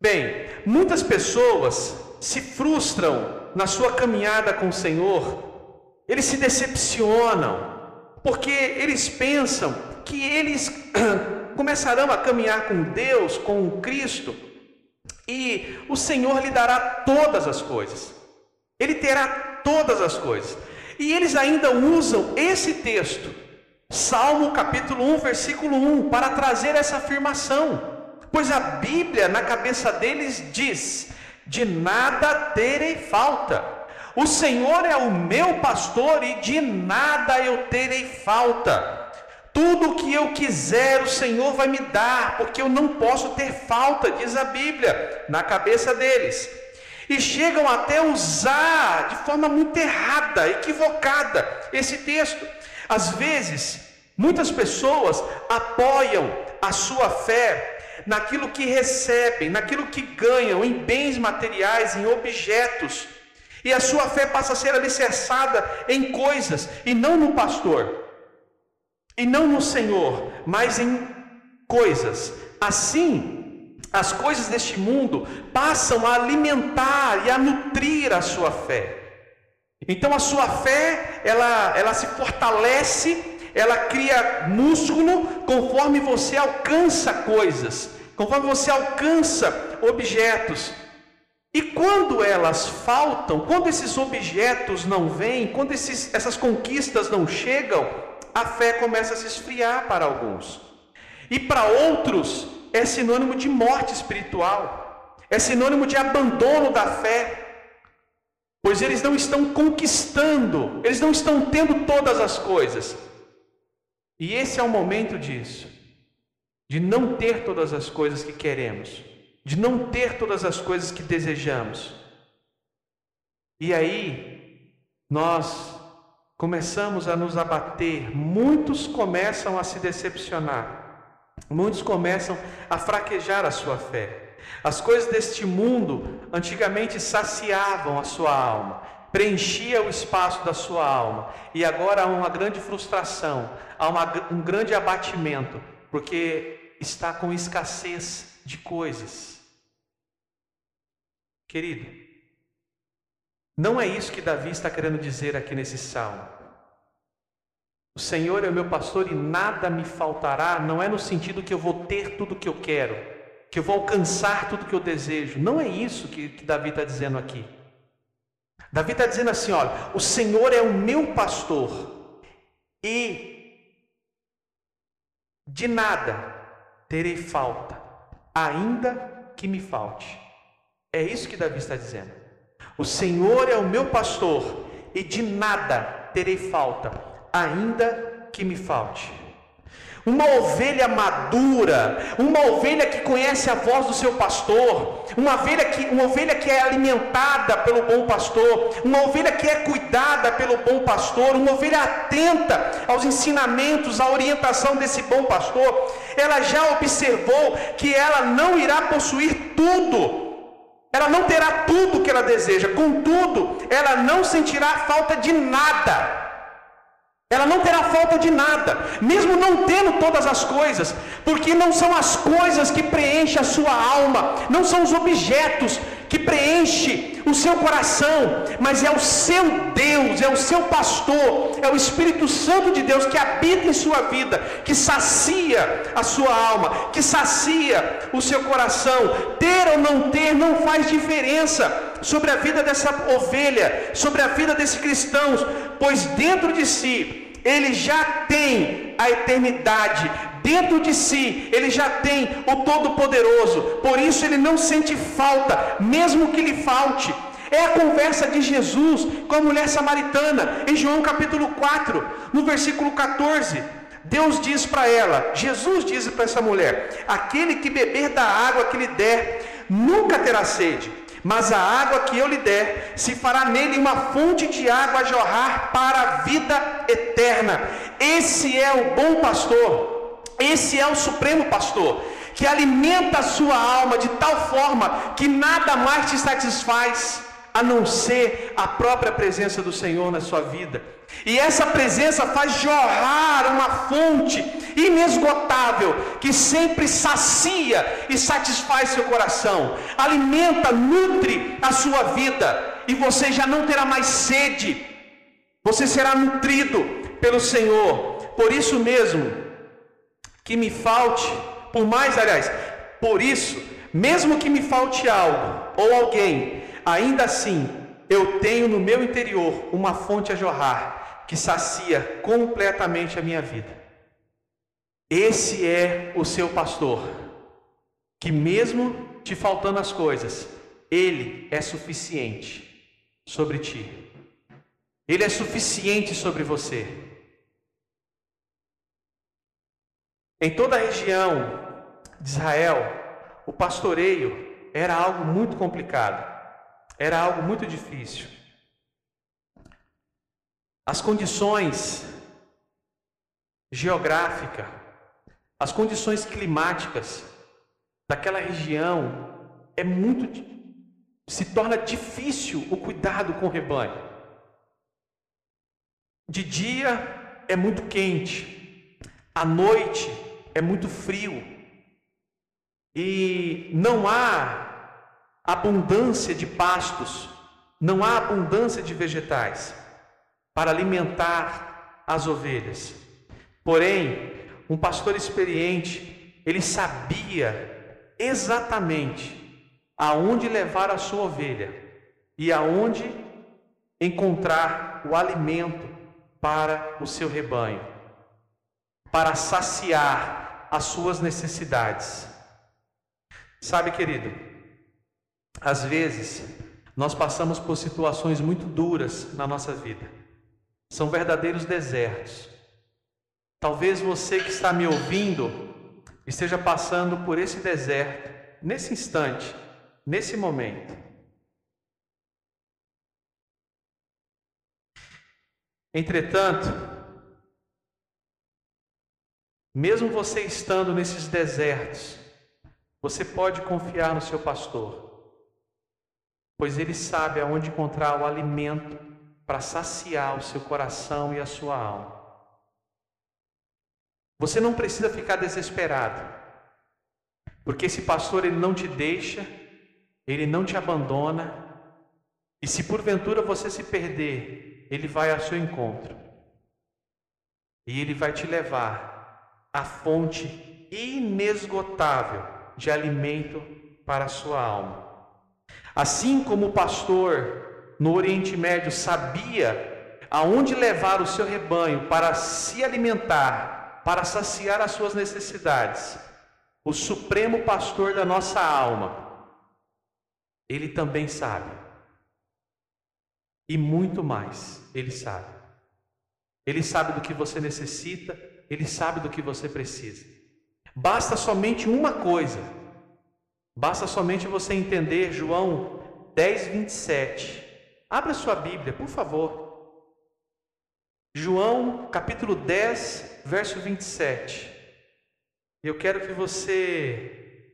Bem, 0.00 0.48
muitas 0.64 1.02
pessoas 1.02 1.96
se 2.20 2.40
frustram 2.40 3.50
na 3.54 3.66
sua 3.66 3.94
caminhada 3.94 4.52
com 4.52 4.68
o 4.68 4.72
Senhor, 4.72 6.02
eles 6.06 6.24
se 6.24 6.36
decepcionam, 6.36 7.78
porque 8.22 8.50
eles 8.50 9.08
pensam 9.08 9.74
que 10.04 10.22
eles 10.22 10.72
começarão 11.56 12.10
a 12.10 12.18
caminhar 12.18 12.68
com 12.68 12.82
Deus, 12.82 13.38
com 13.38 13.80
Cristo, 13.80 14.34
e 15.28 15.78
o 15.88 15.96
Senhor 15.96 16.40
lhe 16.40 16.50
dará 16.50 16.80
todas 17.04 17.46
as 17.46 17.60
coisas. 17.60 18.14
Ele 18.80 18.94
terá 18.94 19.60
todas 19.62 20.00
as 20.00 20.16
coisas. 20.16 20.56
E 20.98 21.12
eles 21.12 21.36
ainda 21.36 21.70
usam 21.72 22.32
esse 22.36 22.74
texto, 22.74 23.32
Salmo 23.90 24.52
capítulo 24.52 25.04
1, 25.14 25.18
versículo 25.18 25.76
1, 25.76 26.08
para 26.08 26.30
trazer 26.30 26.74
essa 26.74 26.96
afirmação. 26.96 27.98
Pois 28.32 28.50
a 28.50 28.58
Bíblia 28.58 29.28
na 29.28 29.42
cabeça 29.42 29.92
deles 29.92 30.42
diz: 30.52 31.10
de 31.46 31.64
nada 31.64 32.34
terei 32.52 32.96
falta. 32.96 33.64
O 34.16 34.26
Senhor 34.26 34.84
é 34.84 34.96
o 34.96 35.10
meu 35.10 35.60
pastor 35.60 36.24
e 36.24 36.40
de 36.40 36.60
nada 36.60 37.38
eu 37.38 37.68
terei 37.68 38.06
falta. 38.06 38.97
Tudo 39.58 39.90
o 39.90 39.94
que 39.96 40.14
eu 40.14 40.28
quiser, 40.34 41.02
o 41.02 41.08
Senhor 41.08 41.52
vai 41.54 41.66
me 41.66 41.78
dar, 41.78 42.36
porque 42.36 42.62
eu 42.62 42.68
não 42.68 42.86
posso 42.94 43.30
ter 43.30 43.52
falta, 43.52 44.12
diz 44.12 44.36
a 44.36 44.44
Bíblia, 44.44 45.24
na 45.28 45.42
cabeça 45.42 45.92
deles. 45.92 46.48
E 47.08 47.20
chegam 47.20 47.68
até 47.68 48.00
usar 48.00 49.08
de 49.08 49.16
forma 49.26 49.48
muito 49.48 49.76
errada, 49.76 50.48
equivocada, 50.48 51.44
esse 51.72 51.98
texto. 51.98 52.46
Às 52.88 53.10
vezes, 53.16 53.80
muitas 54.16 54.48
pessoas 54.52 55.20
apoiam 55.48 56.32
a 56.62 56.70
sua 56.70 57.10
fé 57.10 58.04
naquilo 58.06 58.50
que 58.50 58.64
recebem, 58.64 59.50
naquilo 59.50 59.88
que 59.88 60.02
ganham, 60.02 60.64
em 60.64 60.74
bens 60.74 61.18
materiais, 61.18 61.96
em 61.96 62.06
objetos 62.06 63.08
e 63.64 63.72
a 63.72 63.80
sua 63.80 64.08
fé 64.08 64.24
passa 64.24 64.52
a 64.52 64.56
ser 64.56 64.72
alicerçada 64.72 65.68
em 65.88 66.12
coisas, 66.12 66.68
e 66.86 66.94
não 66.94 67.16
no 67.16 67.32
pastor, 67.32 68.07
e 69.18 69.26
não 69.26 69.48
no 69.48 69.60
Senhor, 69.60 70.32
mas 70.46 70.78
em 70.78 71.06
coisas. 71.66 72.32
Assim, 72.60 73.76
as 73.92 74.12
coisas 74.12 74.46
deste 74.46 74.78
mundo 74.78 75.26
passam 75.52 76.06
a 76.06 76.14
alimentar 76.14 77.26
e 77.26 77.30
a 77.30 77.36
nutrir 77.36 78.12
a 78.12 78.22
sua 78.22 78.52
fé. 78.52 78.94
Então 79.86 80.14
a 80.14 80.20
sua 80.20 80.48
fé, 80.48 81.20
ela, 81.24 81.76
ela 81.76 81.94
se 81.94 82.06
fortalece, 82.06 83.38
ela 83.54 83.76
cria 83.76 84.46
músculo 84.48 85.26
conforme 85.44 85.98
você 85.98 86.36
alcança 86.36 87.12
coisas, 87.12 87.90
conforme 88.14 88.46
você 88.46 88.70
alcança 88.70 89.78
objetos. 89.82 90.72
E 91.52 91.62
quando 91.62 92.22
elas 92.22 92.68
faltam, 92.68 93.40
quando 93.40 93.68
esses 93.68 93.96
objetos 93.98 94.84
não 94.84 95.08
vêm, 95.08 95.48
quando 95.48 95.72
esses, 95.72 96.14
essas 96.14 96.36
conquistas 96.36 97.10
não 97.10 97.26
chegam, 97.26 97.88
a 98.40 98.46
fé 98.46 98.74
começa 98.74 99.14
a 99.14 99.16
se 99.16 99.26
esfriar 99.26 99.86
para 99.88 100.04
alguns. 100.04 100.60
E 101.30 101.38
para 101.38 101.64
outros, 101.64 102.46
é 102.72 102.84
sinônimo 102.84 103.34
de 103.34 103.48
morte 103.48 103.92
espiritual, 103.92 105.16
é 105.30 105.38
sinônimo 105.38 105.86
de 105.86 105.96
abandono 105.96 106.70
da 106.70 106.86
fé, 107.02 107.22
pois 108.62 108.80
eles 108.82 109.02
não 109.02 109.14
estão 109.14 109.52
conquistando, 109.52 110.80
eles 110.84 111.00
não 111.00 111.10
estão 111.10 111.46
tendo 111.46 111.86
todas 111.86 112.20
as 112.20 112.38
coisas. 112.38 112.96
E 114.18 114.34
esse 114.34 114.58
é 114.58 114.62
o 114.62 114.68
momento 114.68 115.18
disso, 115.18 115.68
de 116.70 116.80
não 116.80 117.16
ter 117.16 117.44
todas 117.44 117.72
as 117.72 117.88
coisas 117.88 118.22
que 118.22 118.32
queremos 118.32 119.08
de 119.48 119.58
não 119.58 119.90
ter 119.90 120.18
todas 120.18 120.44
as 120.44 120.60
coisas 120.60 120.92
que 120.92 121.02
desejamos. 121.02 121.94
E 123.58 123.72
aí, 123.72 124.74
nós 125.08 125.77
começamos 126.38 127.08
a 127.08 127.16
nos 127.16 127.36
abater, 127.36 128.16
muitos 128.16 128.86
começam 128.86 129.58
a 129.58 129.64
se 129.64 129.80
decepcionar, 129.80 131.34
muitos 131.50 131.82
começam 131.82 132.38
a 132.70 132.78
fraquejar 132.78 133.44
a 133.44 133.50
sua 133.50 133.76
fé. 133.76 134.36
As 134.62 134.80
coisas 134.80 135.10
deste 135.10 135.44
mundo 135.44 136.20
antigamente 136.32 137.00
saciavam 137.00 137.98
a 137.98 138.04
sua 138.04 138.32
alma, 138.32 138.82
preenchia 139.10 139.82
o 139.82 139.90
espaço 139.90 140.44
da 140.44 140.54
sua 140.54 140.86
alma. 140.86 141.34
E 141.52 141.64
agora 141.64 142.02
há 142.02 142.06
uma 142.06 142.28
grande 142.28 142.60
frustração, 142.60 143.50
há 143.76 143.88
uma, 143.88 144.32
um 144.32 144.40
grande 144.40 144.74
abatimento, 144.74 145.60
porque 145.90 146.76
está 146.80 147.12
com 147.12 147.32
escassez 147.32 148.38
de 148.44 148.58
coisas. 148.58 149.40
Querido, 151.48 152.07
não 153.58 153.80
é 153.80 153.88
isso 153.88 154.12
que 154.12 154.20
Davi 154.20 154.50
está 154.50 154.70
querendo 154.70 155.00
dizer 155.00 155.36
aqui 155.36 155.52
nesse 155.52 155.76
salmo. 155.76 156.22
O 157.96 157.98
Senhor 157.98 158.44
é 158.44 158.48
o 158.48 158.52
meu 158.52 158.70
pastor 158.70 159.10
e 159.10 159.14
nada 159.16 159.68
me 159.68 159.84
faltará, 159.84 160.60
não 160.60 160.80
é 160.80 160.86
no 160.86 160.96
sentido 160.96 161.42
que 161.42 161.52
eu 161.52 161.58
vou 161.58 161.84
ter 161.86 162.16
tudo 162.16 162.36
o 162.36 162.38
que 162.38 162.48
eu 162.48 162.60
quero, 162.60 162.94
que 163.50 163.58
eu 163.58 163.62
vou 163.64 163.80
alcançar 163.80 164.48
tudo 164.48 164.62
o 164.62 164.66
que 164.66 164.74
eu 164.76 164.78
desejo. 164.78 165.40
Não 165.40 165.60
é 165.60 165.66
isso 165.66 166.06
que, 166.06 166.28
que 166.28 166.44
Davi 166.44 166.68
está 166.68 166.84
dizendo 166.84 167.18
aqui. 167.18 167.44
Davi 168.72 168.92
está 168.92 169.06
dizendo 169.06 169.30
assim: 169.30 169.50
olha, 169.50 169.72
o 169.92 169.98
Senhor 169.98 170.52
é 170.52 170.62
o 170.62 170.72
meu 170.72 171.12
pastor 171.12 172.14
e 172.84 173.74
de 175.48 175.66
nada 175.66 176.14
terei 176.88 177.16
falta, 177.16 177.82
ainda 178.32 179.32
que 179.36 179.48
me 179.48 179.58
falte. 179.58 180.16
É 180.92 181.02
isso 181.02 181.28
que 181.28 181.36
Davi 181.36 181.58
está 181.58 181.74
dizendo. 181.74 182.17
O 182.78 182.84
Senhor 182.84 183.50
é 183.50 183.56
o 183.56 183.64
meu 183.64 183.86
pastor 183.86 184.44
e 184.94 185.02
de 185.02 185.20
nada 185.20 185.80
terei 186.14 186.36
falta, 186.36 186.92
ainda 187.32 188.28
que 188.32 188.44
me 188.44 188.54
falte. 188.54 189.12
Uma 190.06 190.24
ovelha 190.36 190.86
madura, 190.86 192.14
uma 192.20 192.40
ovelha 192.52 192.86
que 192.86 193.00
conhece 193.00 193.50
a 193.50 193.56
voz 193.56 193.86
do 193.86 193.94
seu 193.94 194.12
pastor, 194.12 195.06
uma 195.16 195.34
ovelha 195.34 195.64
que, 195.64 195.86
uma 195.86 196.04
ovelha 196.04 196.36
que 196.36 196.48
é 196.48 196.62
alimentada 196.62 197.56
pelo 197.58 197.82
bom 197.82 198.06
pastor, 198.06 198.70
uma 198.84 199.02
ovelha 199.02 199.32
que 199.32 199.48
é 199.48 199.56
cuidada 199.56 200.30
pelo 200.30 200.58
bom 200.58 200.84
pastor, 200.84 201.34
uma 201.34 201.54
ovelha 201.54 201.82
atenta 201.82 202.84
aos 202.86 203.04
ensinamentos, 203.04 204.00
à 204.00 204.08
orientação 204.08 204.76
desse 204.76 205.02
bom 205.02 205.24
pastor, 205.24 205.92
ela 206.16 206.42
já 206.42 206.70
observou 206.74 207.58
que 207.76 207.92
ela 207.92 208.22
não 208.22 208.56
irá 208.56 208.82
possuir 208.82 209.54
tudo, 209.56 210.27
ela 210.92 211.08
não 211.08 211.24
terá 211.24 211.64
tudo 211.66 212.02
que 212.02 212.10
ela 212.10 212.22
deseja, 212.22 212.68
contudo, 212.68 213.58
ela 213.68 213.96
não 213.96 214.24
sentirá 214.24 214.68
falta 214.90 215.16
de 215.16 215.32
nada. 215.32 216.26
Ela 217.30 217.44
não 217.44 217.60
terá 217.60 217.84
falta 217.84 218.18
de 218.18 218.30
nada, 218.30 218.78
mesmo 219.02 219.36
não 219.36 219.64
tendo 219.64 219.98
todas 220.00 220.26
as 220.26 220.44
coisas, 220.44 220.94
porque 221.26 221.54
não 221.54 221.74
são 221.74 221.94
as 221.94 222.16
coisas 222.16 222.70
que 222.70 222.82
preenchem 222.82 223.40
a 223.40 223.44
sua 223.44 223.70
alma, 223.70 224.34
não 224.48 224.64
são 224.64 224.82
os 224.82 224.94
objetos 224.94 225.78
que 226.08 226.18
preenchem 226.18 227.22
o 227.26 227.34
seu 227.34 227.56
coração, 227.56 228.44
mas 228.58 228.82
é 228.82 228.90
o 228.90 228.98
seu 228.98 229.44
Deus, 229.74 230.22
é 230.22 230.28
o 230.28 230.36
seu 230.36 230.62
pastor, 230.62 231.58
é 231.62 231.68
o 231.70 231.76
Espírito 231.76 232.26
Santo 232.26 232.72
de 232.72 232.82
Deus 232.82 233.06
que 233.06 233.18
habita 233.18 233.66
em 233.66 233.72
sua 233.72 234.02
vida, 234.02 234.38
que 234.64 234.74
sacia 234.74 235.92
a 235.94 236.02
sua 236.02 236.34
alma, 236.34 236.90
que 236.92 237.02
sacia 237.02 238.00
o 238.12 238.20
seu 238.22 238.44
coração. 238.44 239.36
Ter 239.38 239.68
ou 239.72 239.78
não 239.78 240.10
ter 240.10 240.34
não 240.34 240.56
faz 240.56 240.88
diferença 240.88 241.94
sobre 242.00 242.30
a 242.30 242.36
vida 242.36 242.62
dessa 242.62 242.90
ovelha, 243.14 243.90
sobre 243.94 244.22
a 244.22 244.28
vida 244.28 244.54
desses 244.54 244.80
cristãos, 244.80 245.44
pois 245.78 246.04
dentro 246.06 246.52
de 246.52 246.64
si 246.64 247.27
ele 247.44 247.72
já 247.72 248.04
tem 248.28 248.94
a 248.98 249.10
eternidade, 249.10 250.10
dentro 250.42 250.80
de 250.80 250.94
si, 250.94 251.48
ele 251.52 251.70
já 251.70 251.88
tem 251.88 252.28
o 252.46 252.56
Todo-Poderoso, 252.64 253.60
por 253.82 253.98
isso 253.98 254.24
ele 254.24 254.36
não 254.36 254.56
sente 254.56 254.96
falta, 254.96 255.76
mesmo 255.80 256.28
que 256.28 256.40
lhe 256.40 256.62
falte. 256.62 257.14
É 257.50 257.64
a 257.64 257.68
conversa 257.70 258.26
de 258.26 258.42
Jesus 258.42 259.06
com 259.26 259.34
a 259.34 259.40
mulher 259.40 259.68
samaritana, 259.68 260.64
em 260.66 260.76
João 260.76 261.00
capítulo 261.00 261.48
4, 261.48 262.06
no 262.32 262.44
versículo 262.44 262.90
14. 262.92 263.62
Deus 264.04 264.40
diz 264.40 264.66
para 264.66 264.88
ela, 264.88 265.32
Jesus 265.34 265.84
diz 265.84 266.08
para 266.08 266.24
essa 266.24 266.42
mulher: 266.42 267.04
Aquele 267.06 267.56
que 267.56 267.70
beber 267.70 268.10
da 268.10 268.22
água 268.22 268.64
que 268.64 268.76
lhe 268.76 268.86
der, 268.88 269.64
nunca 269.68 270.18
terá 270.18 270.44
sede 270.44 270.90
mas 271.30 271.52
a 271.52 271.58
água 271.58 271.98
que 272.06 272.16
eu 272.16 272.26
lhe 272.26 272.38
der 272.38 272.94
se 272.96 273.14
fará 273.14 273.44
nele 273.44 273.76
uma 273.76 273.94
fonte 274.12 274.46
de 274.46 274.70
água 274.70 275.00
a 275.00 275.04
jorrar 275.04 275.70
para 275.74 276.00
a 276.00 276.06
vida 276.22 276.86
eterna. 276.88 277.60
Esse 278.00 278.58
é 278.58 278.72
o 278.72 278.84
bom 278.98 279.20
pastor, 279.20 280.22
esse 280.38 280.80
é 280.80 280.86
o 280.86 280.96
supremo 280.96 281.44
pastor, 281.44 282.02
que 282.34 282.46
alimenta 282.46 283.18
a 283.18 283.22
sua 283.22 283.54
alma 283.54 283.98
de 283.98 284.08
tal 284.22 284.48
forma 284.48 285.12
que 285.16 285.28
nada 285.28 285.76
mais 285.76 286.10
te 286.10 286.16
satisfaz 286.16 287.20
a 287.52 287.62
não 287.62 287.84
ser 287.84 288.52
a 288.56 288.66
própria 288.66 289.12
presença 289.12 289.62
do 289.62 289.72
Senhor 289.72 290.10
na 290.10 290.20
sua 290.20 290.42
vida. 290.42 290.82
E 291.24 291.38
essa 291.38 291.66
presença 291.66 292.26
faz 292.26 292.60
jorrar 292.60 293.52
uma 293.52 293.68
fonte 293.88 294.44
inesgotável 294.76 295.94
que 296.20 296.32
sempre 296.32 296.86
sacia 296.86 298.06
e 298.08 298.16
satisfaz 298.16 298.90
seu 298.90 299.04
coração, 299.04 299.76
alimenta, 299.96 300.70
nutre 300.72 301.58
a 301.60 301.72
sua 301.72 302.02
vida, 302.14 302.74
e 302.86 302.94
você 302.94 303.32
já 303.32 303.46
não 303.46 303.66
terá 303.66 303.84
mais 303.84 304.06
sede, 304.06 304.84
você 305.64 305.86
será 305.86 306.14
nutrido 306.14 306.84
pelo 307.20 307.40
Senhor. 307.40 308.18
Por 308.36 308.52
isso 308.52 308.78
mesmo, 308.78 309.48
que 310.44 310.56
me 310.56 310.70
falte, 310.70 311.28
por 311.72 311.84
mais, 311.86 312.16
aliás, 312.16 312.50
por 313.00 313.20
isso, 313.20 313.60
mesmo 313.92 314.38
que 314.38 314.48
me 314.48 314.62
falte 314.62 315.08
algo 315.08 315.60
ou 315.76 315.94
alguém, 315.94 316.62
ainda 316.88 317.24
assim 317.24 317.68
eu 318.08 318.40
tenho 318.40 318.68
no 318.68 318.80
meu 318.80 319.02
interior 319.02 319.68
uma 319.72 319.94
fonte 319.94 320.32
a 320.32 320.36
jorrar 320.36 321.24
que 321.26 321.36
sacia 321.36 322.20
completamente 322.22 323.18
a 323.18 323.22
minha 323.22 323.42
vida. 323.42 323.76
Esse 325.10 325.66
é 325.66 326.12
o 326.16 326.24
seu 326.24 326.48
pastor, 326.48 327.06
que 328.20 328.32
mesmo 328.32 329.20
te 329.22 329.34
faltando 329.34 329.78
as 329.78 329.92
coisas, 329.92 330.48
ele 330.90 331.48
é 331.50 331.60
suficiente 331.60 332.64
sobre 333.26 333.58
ti. 333.58 334.10
Ele 335.06 335.24
é 335.24 335.28
suficiente 335.28 336.14
sobre 336.14 336.42
você. 336.42 336.86
Em 340.40 340.54
toda 340.54 340.76
a 340.76 340.78
região 340.78 341.84
de 342.20 342.28
Israel, 342.28 342.76
o 343.46 343.52
pastoreio 343.52 344.70
era 344.72 344.94
algo 344.94 345.24
muito 345.24 345.56
complicado, 345.56 346.37
era 346.98 347.20
algo 347.20 347.42
muito 347.42 347.64
difícil. 347.66 348.26
As 350.84 351.00
condições 351.00 352.04
geográficas, 353.70 354.66
as 355.60 355.70
condições 355.70 356.24
climáticas 356.24 357.24
daquela 358.08 358.40
região 358.40 359.70
é 359.76 359.84
muito 359.84 360.58
se 361.28 361.54
torna 361.54 361.76
difícil 361.76 362.66
o 362.70 362.76
cuidado 362.76 363.34
com 363.34 363.46
o 363.46 363.50
rebanho. 363.50 364.08
De 366.28 366.42
dia 366.42 367.44
é 367.46 367.54
muito 367.54 367.82
quente, 367.86 368.98
à 369.34 369.44
noite 369.44 370.08
é 370.54 370.62
muito 370.62 370.88
frio, 370.88 371.32
e 372.94 373.70
não 373.74 374.08
há 374.08 374.67
abundância 375.48 376.34
de 376.34 376.46
pastos, 376.46 377.26
não 377.80 378.04
há 378.04 378.18
abundância 378.18 378.82
de 378.82 378.92
vegetais 378.92 379.74
para 380.52 380.70
alimentar 380.70 382.02
as 382.06 382.26
ovelhas. 382.26 382.94
Porém, 383.64 384.34
um 384.68 384.76
pastor 384.76 385.16
experiente, 385.16 386.42
ele 386.44 386.60
sabia 386.60 388.12
exatamente 388.18 389.34
aonde 389.96 390.50
levar 390.50 390.90
a 390.90 390.98
sua 390.98 391.22
ovelha 391.22 391.72
e 392.36 392.52
aonde 392.52 393.10
encontrar 393.98 395.00
o 395.06 395.16
alimento 395.16 395.88
para 396.42 396.98
o 397.00 397.06
seu 397.06 397.26
rebanho, 397.26 397.80
para 399.10 399.34
saciar 399.34 400.68
as 400.70 400.84
suas 400.84 401.20
necessidades. 401.20 402.28
Sabe, 403.62 403.90
querido, 403.92 404.47
às 405.60 405.84
vezes 405.84 406.42
nós 406.96 407.14
passamos 407.14 407.58
por 407.58 407.76
situações 407.76 408.40
muito 408.40 408.64
duras 408.64 409.34
na 409.34 409.46
nossa 409.46 409.72
vida. 409.72 410.10
São 410.90 411.10
verdadeiros 411.10 411.64
desertos. 411.64 412.48
Talvez 413.60 414.00
você 414.00 414.42
que 414.42 414.50
está 414.50 414.72
me 414.72 414.86
ouvindo 414.86 415.68
esteja 416.26 416.58
passando 416.58 417.24
por 417.24 417.38
esse 417.38 417.60
deserto, 417.60 418.28
nesse 418.62 418.92
instante, 418.92 419.54
nesse 420.06 420.36
momento. 420.36 420.96
Entretanto, 425.94 426.66
mesmo 429.74 430.08
você 430.08 430.42
estando 430.42 430.92
nesses 430.92 431.28
desertos, 431.28 432.18
você 433.00 433.24
pode 433.24 433.62
confiar 433.62 434.14
no 434.14 434.20
seu 434.20 434.38
pastor. 434.38 435.07
Pois 436.58 436.76
Ele 436.76 436.92
sabe 436.92 437.40
aonde 437.40 437.68
encontrar 437.68 438.20
o 438.20 438.26
alimento 438.26 438.98
para 439.46 439.60
saciar 439.60 440.36
o 440.36 440.42
seu 440.42 440.60
coração 440.60 441.32
e 441.32 441.40
a 441.40 441.46
sua 441.46 441.76
alma. 441.76 442.18
Você 444.38 444.60
não 444.60 444.74
precisa 444.74 445.08
ficar 445.08 445.36
desesperado, 445.36 446.20
porque 447.64 447.86
esse 447.86 448.02
pastor 448.02 448.44
ele 448.44 448.56
não 448.56 448.74
te 448.74 448.86
deixa, 448.86 449.46
ele 450.26 450.46
não 450.46 450.64
te 450.64 450.76
abandona, 450.76 451.66
e 452.60 452.66
se 452.66 452.84
porventura 452.84 453.40
você 453.40 453.70
se 453.70 453.84
perder, 453.84 454.86
ele 454.90 455.08
vai 455.08 455.30
ao 455.30 455.40
seu 455.40 455.56
encontro. 455.56 456.16
E 457.86 458.00
ele 458.00 458.14
vai 458.14 458.32
te 458.32 458.46
levar 458.46 459.68
à 459.72 459.84
fonte 459.84 460.88
inesgotável 460.90 462.42
de 462.76 462.90
alimento 462.90 463.60
para 464.04 464.26
a 464.26 464.28
sua 464.28 464.60
alma. 464.60 465.07
Assim 465.98 466.44
como 466.44 466.68
o 466.68 466.72
pastor 466.72 467.96
no 467.98 468.14
Oriente 468.14 468.56
Médio 468.56 468.92
sabia 468.92 470.20
aonde 470.30 470.72
levar 470.72 471.20
o 471.20 471.26
seu 471.26 471.44
rebanho 471.44 472.06
para 472.06 472.34
se 472.34 472.84
alimentar, 472.84 474.00
para 474.04 474.22
saciar 474.22 474.80
as 474.80 474.92
suas 474.92 475.12
necessidades, 475.12 476.16
o 476.84 476.92
supremo 476.92 477.64
pastor 477.64 478.14
da 478.14 478.24
nossa 478.24 478.60
alma, 478.60 479.50
ele 480.68 480.90
também 480.90 481.26
sabe. 481.26 481.72
E 483.68 483.76
muito 483.76 484.22
mais, 484.22 484.80
ele 484.94 485.10
sabe. 485.10 485.52
Ele 486.64 486.84
sabe 486.84 487.14
do 487.14 487.20
que 487.20 487.34
você 487.34 487.60
necessita, 487.60 488.38
ele 488.70 488.86
sabe 488.86 489.18
do 489.18 489.28
que 489.28 489.42
você 489.42 489.68
precisa. 489.68 490.24
Basta 490.94 491.36
somente 491.36 491.88
uma 491.88 492.12
coisa 492.12 492.77
Basta 493.78 494.08
somente 494.08 494.48
você 494.48 494.74
entender 494.74 495.30
João 495.30 496.02
10, 496.34 496.66
27. 496.66 497.64
Abra 498.10 498.34
sua 498.34 498.56
Bíblia, 498.56 498.92
por 498.92 499.06
favor. 499.06 500.02
João 501.32 502.10
capítulo 502.10 502.56
10, 502.56 503.42
verso 503.44 503.78
27. 503.78 504.68
Eu 505.80 505.96
quero 505.96 506.26
que 506.26 506.32
você 506.32 507.70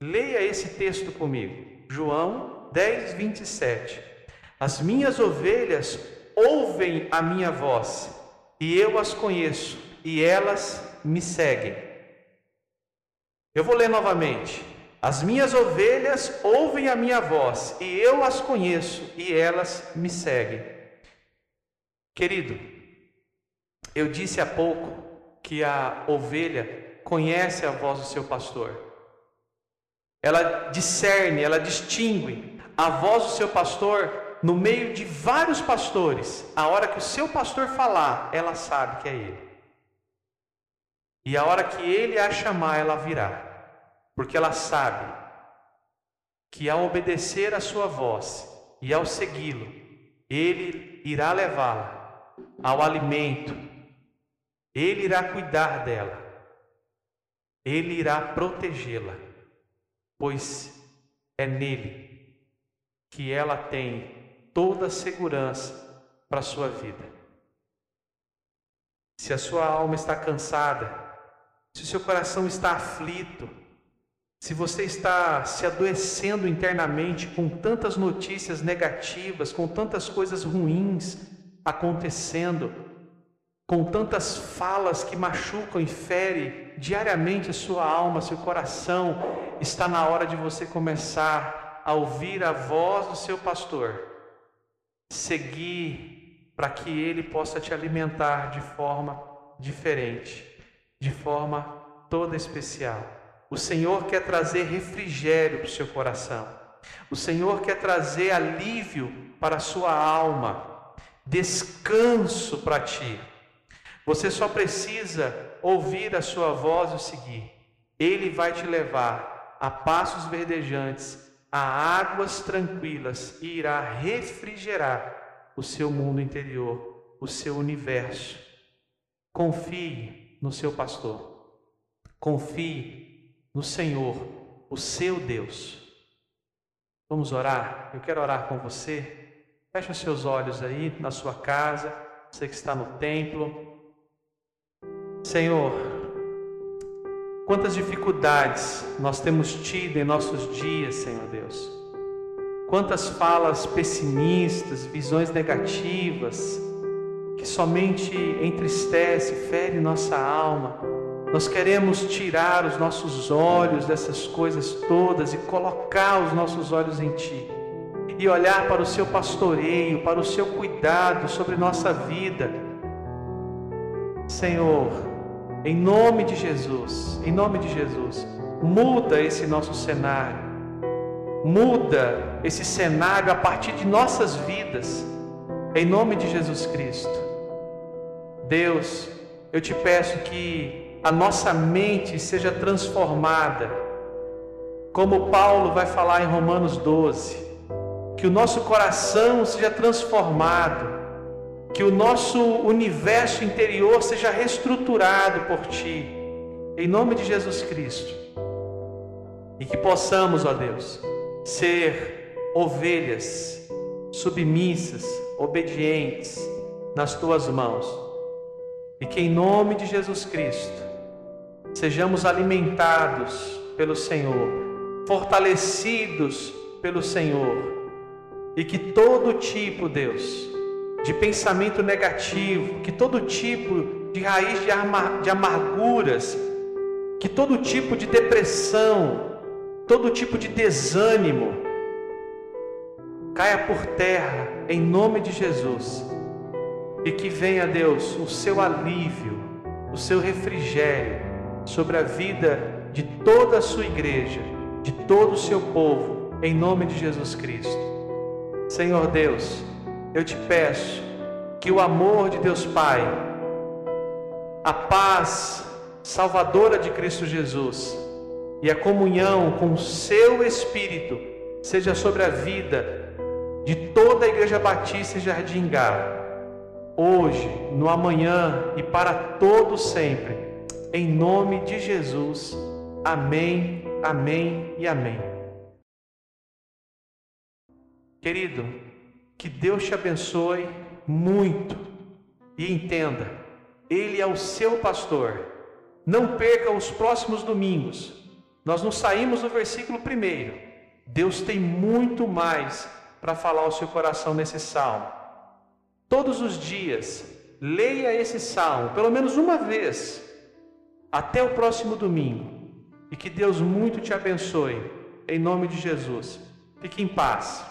leia 0.00 0.40
esse 0.40 0.78
texto 0.78 1.10
comigo. 1.10 1.84
João 1.90 2.70
10, 2.72 3.14
27. 3.14 4.00
As 4.60 4.80
minhas 4.80 5.18
ovelhas 5.18 5.98
ouvem 6.36 7.08
a 7.10 7.20
minha 7.20 7.50
voz, 7.50 8.14
e 8.60 8.78
eu 8.78 8.96
as 8.96 9.12
conheço, 9.12 9.76
e 10.04 10.22
elas 10.22 10.80
me 11.04 11.20
seguem. 11.20 11.74
Eu 13.52 13.64
vou 13.64 13.74
ler 13.74 13.88
novamente. 13.88 14.73
As 15.04 15.22
minhas 15.22 15.52
ovelhas 15.52 16.32
ouvem 16.42 16.88
a 16.88 16.96
minha 16.96 17.20
voz, 17.20 17.76
e 17.78 18.00
eu 18.00 18.24
as 18.24 18.40
conheço, 18.40 19.02
e 19.18 19.34
elas 19.34 19.92
me 19.94 20.08
seguem. 20.08 20.64
Querido, 22.14 22.58
eu 23.94 24.10
disse 24.10 24.40
há 24.40 24.46
pouco 24.46 25.04
que 25.42 25.62
a 25.62 26.04
ovelha 26.08 27.02
conhece 27.04 27.66
a 27.66 27.70
voz 27.70 27.98
do 27.98 28.06
seu 28.06 28.24
pastor. 28.24 28.80
Ela 30.22 30.70
discerne, 30.70 31.42
ela 31.42 31.60
distingue 31.60 32.58
a 32.74 32.88
voz 32.88 33.24
do 33.24 33.30
seu 33.32 33.50
pastor 33.50 34.38
no 34.42 34.54
meio 34.54 34.94
de 34.94 35.04
vários 35.04 35.60
pastores. 35.60 36.50
A 36.56 36.66
hora 36.66 36.88
que 36.88 36.96
o 36.96 37.02
seu 37.02 37.28
pastor 37.28 37.68
falar, 37.68 38.30
ela 38.32 38.54
sabe 38.54 39.02
que 39.02 39.08
é 39.10 39.14
ele. 39.14 39.50
E 41.26 41.36
a 41.36 41.44
hora 41.44 41.62
que 41.62 41.82
ele 41.82 42.18
a 42.18 42.30
chamar, 42.30 42.78
ela 42.78 42.96
virá 42.96 43.43
porque 44.14 44.36
ela 44.36 44.52
sabe 44.52 45.12
que 46.50 46.70
ao 46.70 46.84
obedecer 46.84 47.54
a 47.54 47.60
sua 47.60 47.86
voz 47.86 48.48
e 48.80 48.94
ao 48.94 49.04
segui-lo, 49.04 49.66
ele 50.30 51.02
irá 51.04 51.32
levá-la 51.32 52.34
ao 52.62 52.80
alimento, 52.80 53.52
ele 54.74 55.02
irá 55.02 55.32
cuidar 55.32 55.84
dela, 55.84 56.22
ele 57.64 57.94
irá 57.94 58.20
protegê-la, 58.34 59.14
pois 60.18 60.80
é 61.36 61.46
nele 61.46 62.04
que 63.10 63.32
ela 63.32 63.56
tem 63.56 64.48
toda 64.52 64.86
a 64.86 64.90
segurança 64.90 65.84
para 66.28 66.40
a 66.40 66.42
sua 66.42 66.68
vida. 66.68 67.12
Se 69.20 69.32
a 69.32 69.38
sua 69.38 69.64
alma 69.66 69.94
está 69.94 70.16
cansada, 70.16 70.88
se 71.74 71.82
o 71.82 71.86
seu 71.86 72.00
coração 72.00 72.46
está 72.46 72.72
aflito, 72.72 73.48
se 74.44 74.52
você 74.52 74.84
está 74.84 75.42
se 75.46 75.64
adoecendo 75.64 76.46
internamente 76.46 77.28
com 77.28 77.48
tantas 77.48 77.96
notícias 77.96 78.60
negativas, 78.60 79.54
com 79.54 79.66
tantas 79.66 80.06
coisas 80.06 80.44
ruins 80.44 81.16
acontecendo, 81.64 82.70
com 83.66 83.84
tantas 83.84 84.36
falas 84.36 85.02
que 85.02 85.16
machucam 85.16 85.80
e 85.80 85.86
ferem 85.86 86.74
diariamente 86.76 87.48
a 87.48 87.54
sua 87.54 87.90
alma, 87.90 88.20
seu 88.20 88.36
coração, 88.36 89.16
está 89.62 89.88
na 89.88 90.06
hora 90.06 90.26
de 90.26 90.36
você 90.36 90.66
começar 90.66 91.80
a 91.82 91.94
ouvir 91.94 92.44
a 92.44 92.52
voz 92.52 93.06
do 93.06 93.16
seu 93.16 93.38
pastor, 93.38 93.98
seguir 95.10 96.52
para 96.54 96.68
que 96.68 96.90
ele 96.90 97.22
possa 97.22 97.58
te 97.58 97.72
alimentar 97.72 98.50
de 98.50 98.60
forma 98.60 99.18
diferente, 99.58 100.46
de 101.00 101.10
forma 101.10 101.62
toda 102.10 102.36
especial. 102.36 103.23
O 103.50 103.56
Senhor 103.56 104.06
quer 104.06 104.24
trazer 104.24 104.64
refrigério 104.64 105.58
para 105.58 105.66
o 105.66 105.70
seu 105.70 105.86
coração. 105.86 106.46
O 107.10 107.16
Senhor 107.16 107.60
quer 107.62 107.78
trazer 107.78 108.30
alívio 108.30 109.34
para 109.40 109.56
a 109.56 109.60
sua 109.60 109.92
alma, 109.92 110.94
descanso 111.26 112.58
para 112.58 112.80
ti. 112.80 113.20
Você 114.06 114.30
só 114.30 114.48
precisa 114.48 115.34
ouvir 115.62 116.14
a 116.14 116.22
sua 116.22 116.52
voz 116.52 116.92
e 116.92 117.04
seguir. 117.04 117.50
Ele 117.98 118.30
vai 118.30 118.52
te 118.52 118.66
levar 118.66 119.56
a 119.60 119.70
passos 119.70 120.26
verdejantes, 120.26 121.18
a 121.50 121.58
águas 121.58 122.40
tranquilas 122.40 123.38
e 123.40 123.58
irá 123.58 123.80
refrigerar 123.92 125.52
o 125.56 125.62
seu 125.62 125.90
mundo 125.90 126.20
interior, 126.20 127.16
o 127.20 127.26
seu 127.26 127.56
universo. 127.56 128.38
Confie 129.32 130.38
no 130.42 130.52
seu 130.52 130.72
pastor. 130.72 131.34
Confie 132.18 133.03
no 133.54 133.62
Senhor, 133.62 134.16
o 134.68 134.76
seu 134.76 135.20
Deus. 135.20 135.80
Vamos 137.08 137.32
orar? 137.32 137.92
Eu 137.94 138.00
quero 138.00 138.20
orar 138.20 138.48
com 138.48 138.58
você. 138.58 139.44
Feche 139.72 139.92
os 139.92 139.98
seus 139.98 140.24
olhos 140.24 140.62
aí 140.62 140.94
na 140.98 141.10
sua 141.10 141.34
casa, 141.34 141.94
você 142.30 142.48
que 142.48 142.54
está 142.54 142.74
no 142.74 142.98
templo. 142.98 143.72
Senhor, 145.22 145.72
quantas 147.46 147.74
dificuldades 147.74 148.84
nós 148.98 149.20
temos 149.20 149.54
tido 149.54 149.98
em 149.98 150.04
nossos 150.04 150.56
dias, 150.56 150.96
Senhor 150.96 151.26
Deus. 151.28 151.70
Quantas 152.68 153.08
falas 153.08 153.66
pessimistas, 153.66 154.84
visões 154.86 155.30
negativas, 155.30 156.60
que 157.38 157.46
somente 157.46 158.16
entristece, 158.42 159.48
fere 159.48 159.78
nossa 159.78 160.16
alma. 160.16 160.93
Nós 161.34 161.48
queremos 161.48 162.02
tirar 162.02 162.64
os 162.64 162.78
nossos 162.78 163.28
olhos 163.28 163.86
dessas 163.86 164.24
coisas 164.24 164.72
todas 164.86 165.34
e 165.34 165.36
colocar 165.38 166.20
os 166.20 166.32
nossos 166.32 166.70
olhos 166.70 167.00
em 167.00 167.10
Ti. 167.10 167.50
E 168.16 168.28
olhar 168.28 168.68
para 168.68 168.80
o 168.80 168.86
Seu 168.86 169.04
pastoreio, 169.04 170.04
para 170.04 170.20
o 170.20 170.22
Seu 170.22 170.46
cuidado 170.46 171.28
sobre 171.28 171.56
nossa 171.56 171.92
vida. 171.92 172.48
Senhor, 174.28 174.92
em 175.64 175.74
nome 175.74 176.22
de 176.22 176.36
Jesus, 176.36 177.20
em 177.24 177.32
nome 177.32 177.58
de 177.58 177.68
Jesus, 177.74 178.24
muda 178.62 179.20
esse 179.20 179.44
nosso 179.44 179.74
cenário. 179.74 180.38
Muda 181.44 182.38
esse 182.44 182.64
cenário 182.64 183.32
a 183.32 183.34
partir 183.34 183.72
de 183.72 183.84
nossas 183.84 184.36
vidas. 184.36 185.04
Em 185.74 185.84
nome 185.84 186.14
de 186.14 186.30
Jesus 186.30 186.64
Cristo. 186.66 187.18
Deus, 188.46 189.08
eu 189.52 189.60
te 189.60 189.74
peço 189.74 190.16
que 190.18 190.83
a 191.04 191.12
nossa 191.12 191.52
mente 191.52 192.18
seja 192.18 192.50
transformada, 192.50 193.70
como 194.90 195.28
Paulo 195.28 195.74
vai 195.74 195.84
falar 195.84 196.22
em 196.22 196.26
Romanos 196.26 196.78
12, 196.78 197.36
que 198.16 198.26
o 198.26 198.30
nosso 198.30 198.62
coração 198.62 199.44
seja 199.44 199.70
transformado, 199.70 200.88
que 201.74 201.82
o 201.82 201.90
nosso 201.90 202.40
universo 202.40 203.44
interior 203.44 204.02
seja 204.02 204.30
reestruturado 204.30 205.40
por 205.40 205.66
Ti, 205.66 206.08
em 206.78 206.88
nome 206.88 207.16
de 207.16 207.24
Jesus 207.24 207.60
Cristo, 207.60 208.14
e 209.60 209.66
que 209.66 209.76
possamos, 209.76 210.46
ó 210.46 210.54
Deus, 210.54 211.00
ser 211.44 212.34
ovelhas 212.54 213.68
submissas, 214.10 215.04
obedientes 215.38 216.38
nas 216.96 217.14
Tuas 217.14 217.46
mãos, 217.46 217.86
e 218.98 219.04
que 219.04 219.20
em 219.20 219.28
nome 219.28 219.74
de 219.74 219.84
Jesus 219.84 220.24
Cristo, 220.24 220.83
sejamos 221.74 222.24
alimentados 222.24 223.60
pelo 223.76 223.96
Senhor, 223.96 224.48
fortalecidos 225.06 226.54
pelo 226.80 227.02
Senhor. 227.02 227.74
E 228.56 228.64
que 228.64 228.78
todo 228.78 229.34
tipo, 229.34 229.88
Deus, 229.88 230.48
de 231.04 231.12
pensamento 231.12 231.82
negativo, 231.82 232.80
que 232.80 232.92
todo 232.92 233.22
tipo 233.22 234.12
de 234.12 234.20
raiz 234.20 234.60
de, 234.60 234.66
de 235.22 235.30
amarguras, 235.30 236.38
que 237.18 237.28
todo 237.28 237.58
tipo 237.58 237.96
de 237.96 238.06
depressão, 238.06 239.32
todo 239.88 240.10
tipo 240.10 240.38
de 240.38 240.46
desânimo 240.46 241.52
caia 243.34 243.58
por 243.58 243.84
terra 243.96 244.48
em 244.68 244.80
nome 244.80 245.20
de 245.20 245.32
Jesus. 245.32 246.04
E 247.04 247.10
que 247.10 247.28
venha, 247.28 247.66
Deus, 247.66 248.16
o 248.18 248.26
seu 248.26 248.60
alívio, 248.60 249.38
o 249.92 249.96
seu 249.96 250.20
refrigério 250.20 251.23
sobre 251.64 251.96
a 251.96 252.02
vida 252.02 252.58
de 252.92 253.02
toda 253.02 253.58
a 253.58 253.62
sua 253.62 253.84
igreja, 253.84 254.40
de 254.82 254.92
todo 254.92 255.32
o 255.32 255.38
seu 255.38 255.60
povo, 255.60 256.34
em 256.42 256.54
nome 256.54 256.86
de 256.86 256.98
Jesus 256.98 257.34
Cristo. 257.34 257.78
Senhor 258.68 259.08
Deus, 259.08 259.62
eu 260.12 260.24
te 260.24 260.36
peço 260.48 261.02
que 261.60 261.70
o 261.70 261.80
amor 261.80 262.30
de 262.30 262.38
Deus 262.38 262.64
Pai, 262.64 263.00
a 264.62 264.72
paz 264.72 265.64
salvadora 266.02 266.78
de 266.78 266.90
Cristo 266.90 267.24
Jesus 267.24 267.96
e 268.62 268.70
a 268.70 268.74
comunhão 268.74 269.52
com 269.52 269.72
o 269.72 269.78
seu 269.78 270.42
Espírito 270.42 271.18
seja 271.62 271.94
sobre 271.94 272.22
a 272.22 272.28
vida 272.28 273.04
de 273.64 273.74
toda 273.74 274.26
a 274.26 274.28
Igreja 274.28 274.58
Batista 274.58 275.18
Jardim 275.18 275.68
Gá, 275.68 276.24
hoje, 276.96 277.48
no 277.72 277.88
amanhã 277.88 278.72
e 278.76 278.82
para 278.82 279.14
todo 279.14 279.78
sempre, 279.78 280.36
em 280.94 281.08
nome 281.08 281.58
de 281.64 281.80
Jesus. 281.80 282.56
Amém, 283.04 283.82
amém 284.04 284.76
e 284.78 284.86
amém. 284.86 285.18
Querido, 288.22 288.64
que 289.36 289.48
Deus 289.48 289.84
te 289.84 289.92
abençoe 289.92 290.68
muito 291.04 291.76
e 292.56 292.72
entenda, 292.72 293.28
Ele 293.90 294.20
é 294.20 294.26
o 294.26 294.36
seu 294.36 294.78
pastor. 294.78 295.44
Não 296.06 296.36
perca 296.36 296.70
os 296.70 296.92
próximos 296.92 297.42
domingos. 297.42 298.14
Nós 298.64 298.80
não 298.80 298.92
saímos 298.92 299.42
do 299.42 299.48
versículo 299.48 300.00
primeiro. 300.00 300.56
Deus 301.08 301.40
tem 301.40 301.58
muito 301.58 302.28
mais 302.28 302.88
para 303.20 303.34
falar 303.34 303.62
ao 303.62 303.72
seu 303.72 303.88
coração 303.88 304.32
nesse 304.32 304.60
salmo. 304.60 305.10
Todos 306.08 306.40
os 306.40 306.56
dias, 306.56 307.24
leia 307.60 308.14
esse 308.14 308.38
salmo, 308.38 308.90
pelo 308.90 309.10
menos 309.10 309.36
uma 309.36 309.58
vez, 309.58 310.33
até 311.14 311.40
o 311.40 311.50
próximo 311.50 311.94
domingo. 311.94 312.50
E 313.08 313.14
que 313.14 313.30
Deus 313.30 313.60
muito 313.60 314.00
te 314.00 314.12
abençoe. 314.12 314.90
Em 315.28 315.38
nome 315.38 315.68
de 315.68 315.80
Jesus. 315.80 316.40
Fique 316.80 317.04
em 317.04 317.06
paz. 317.06 317.64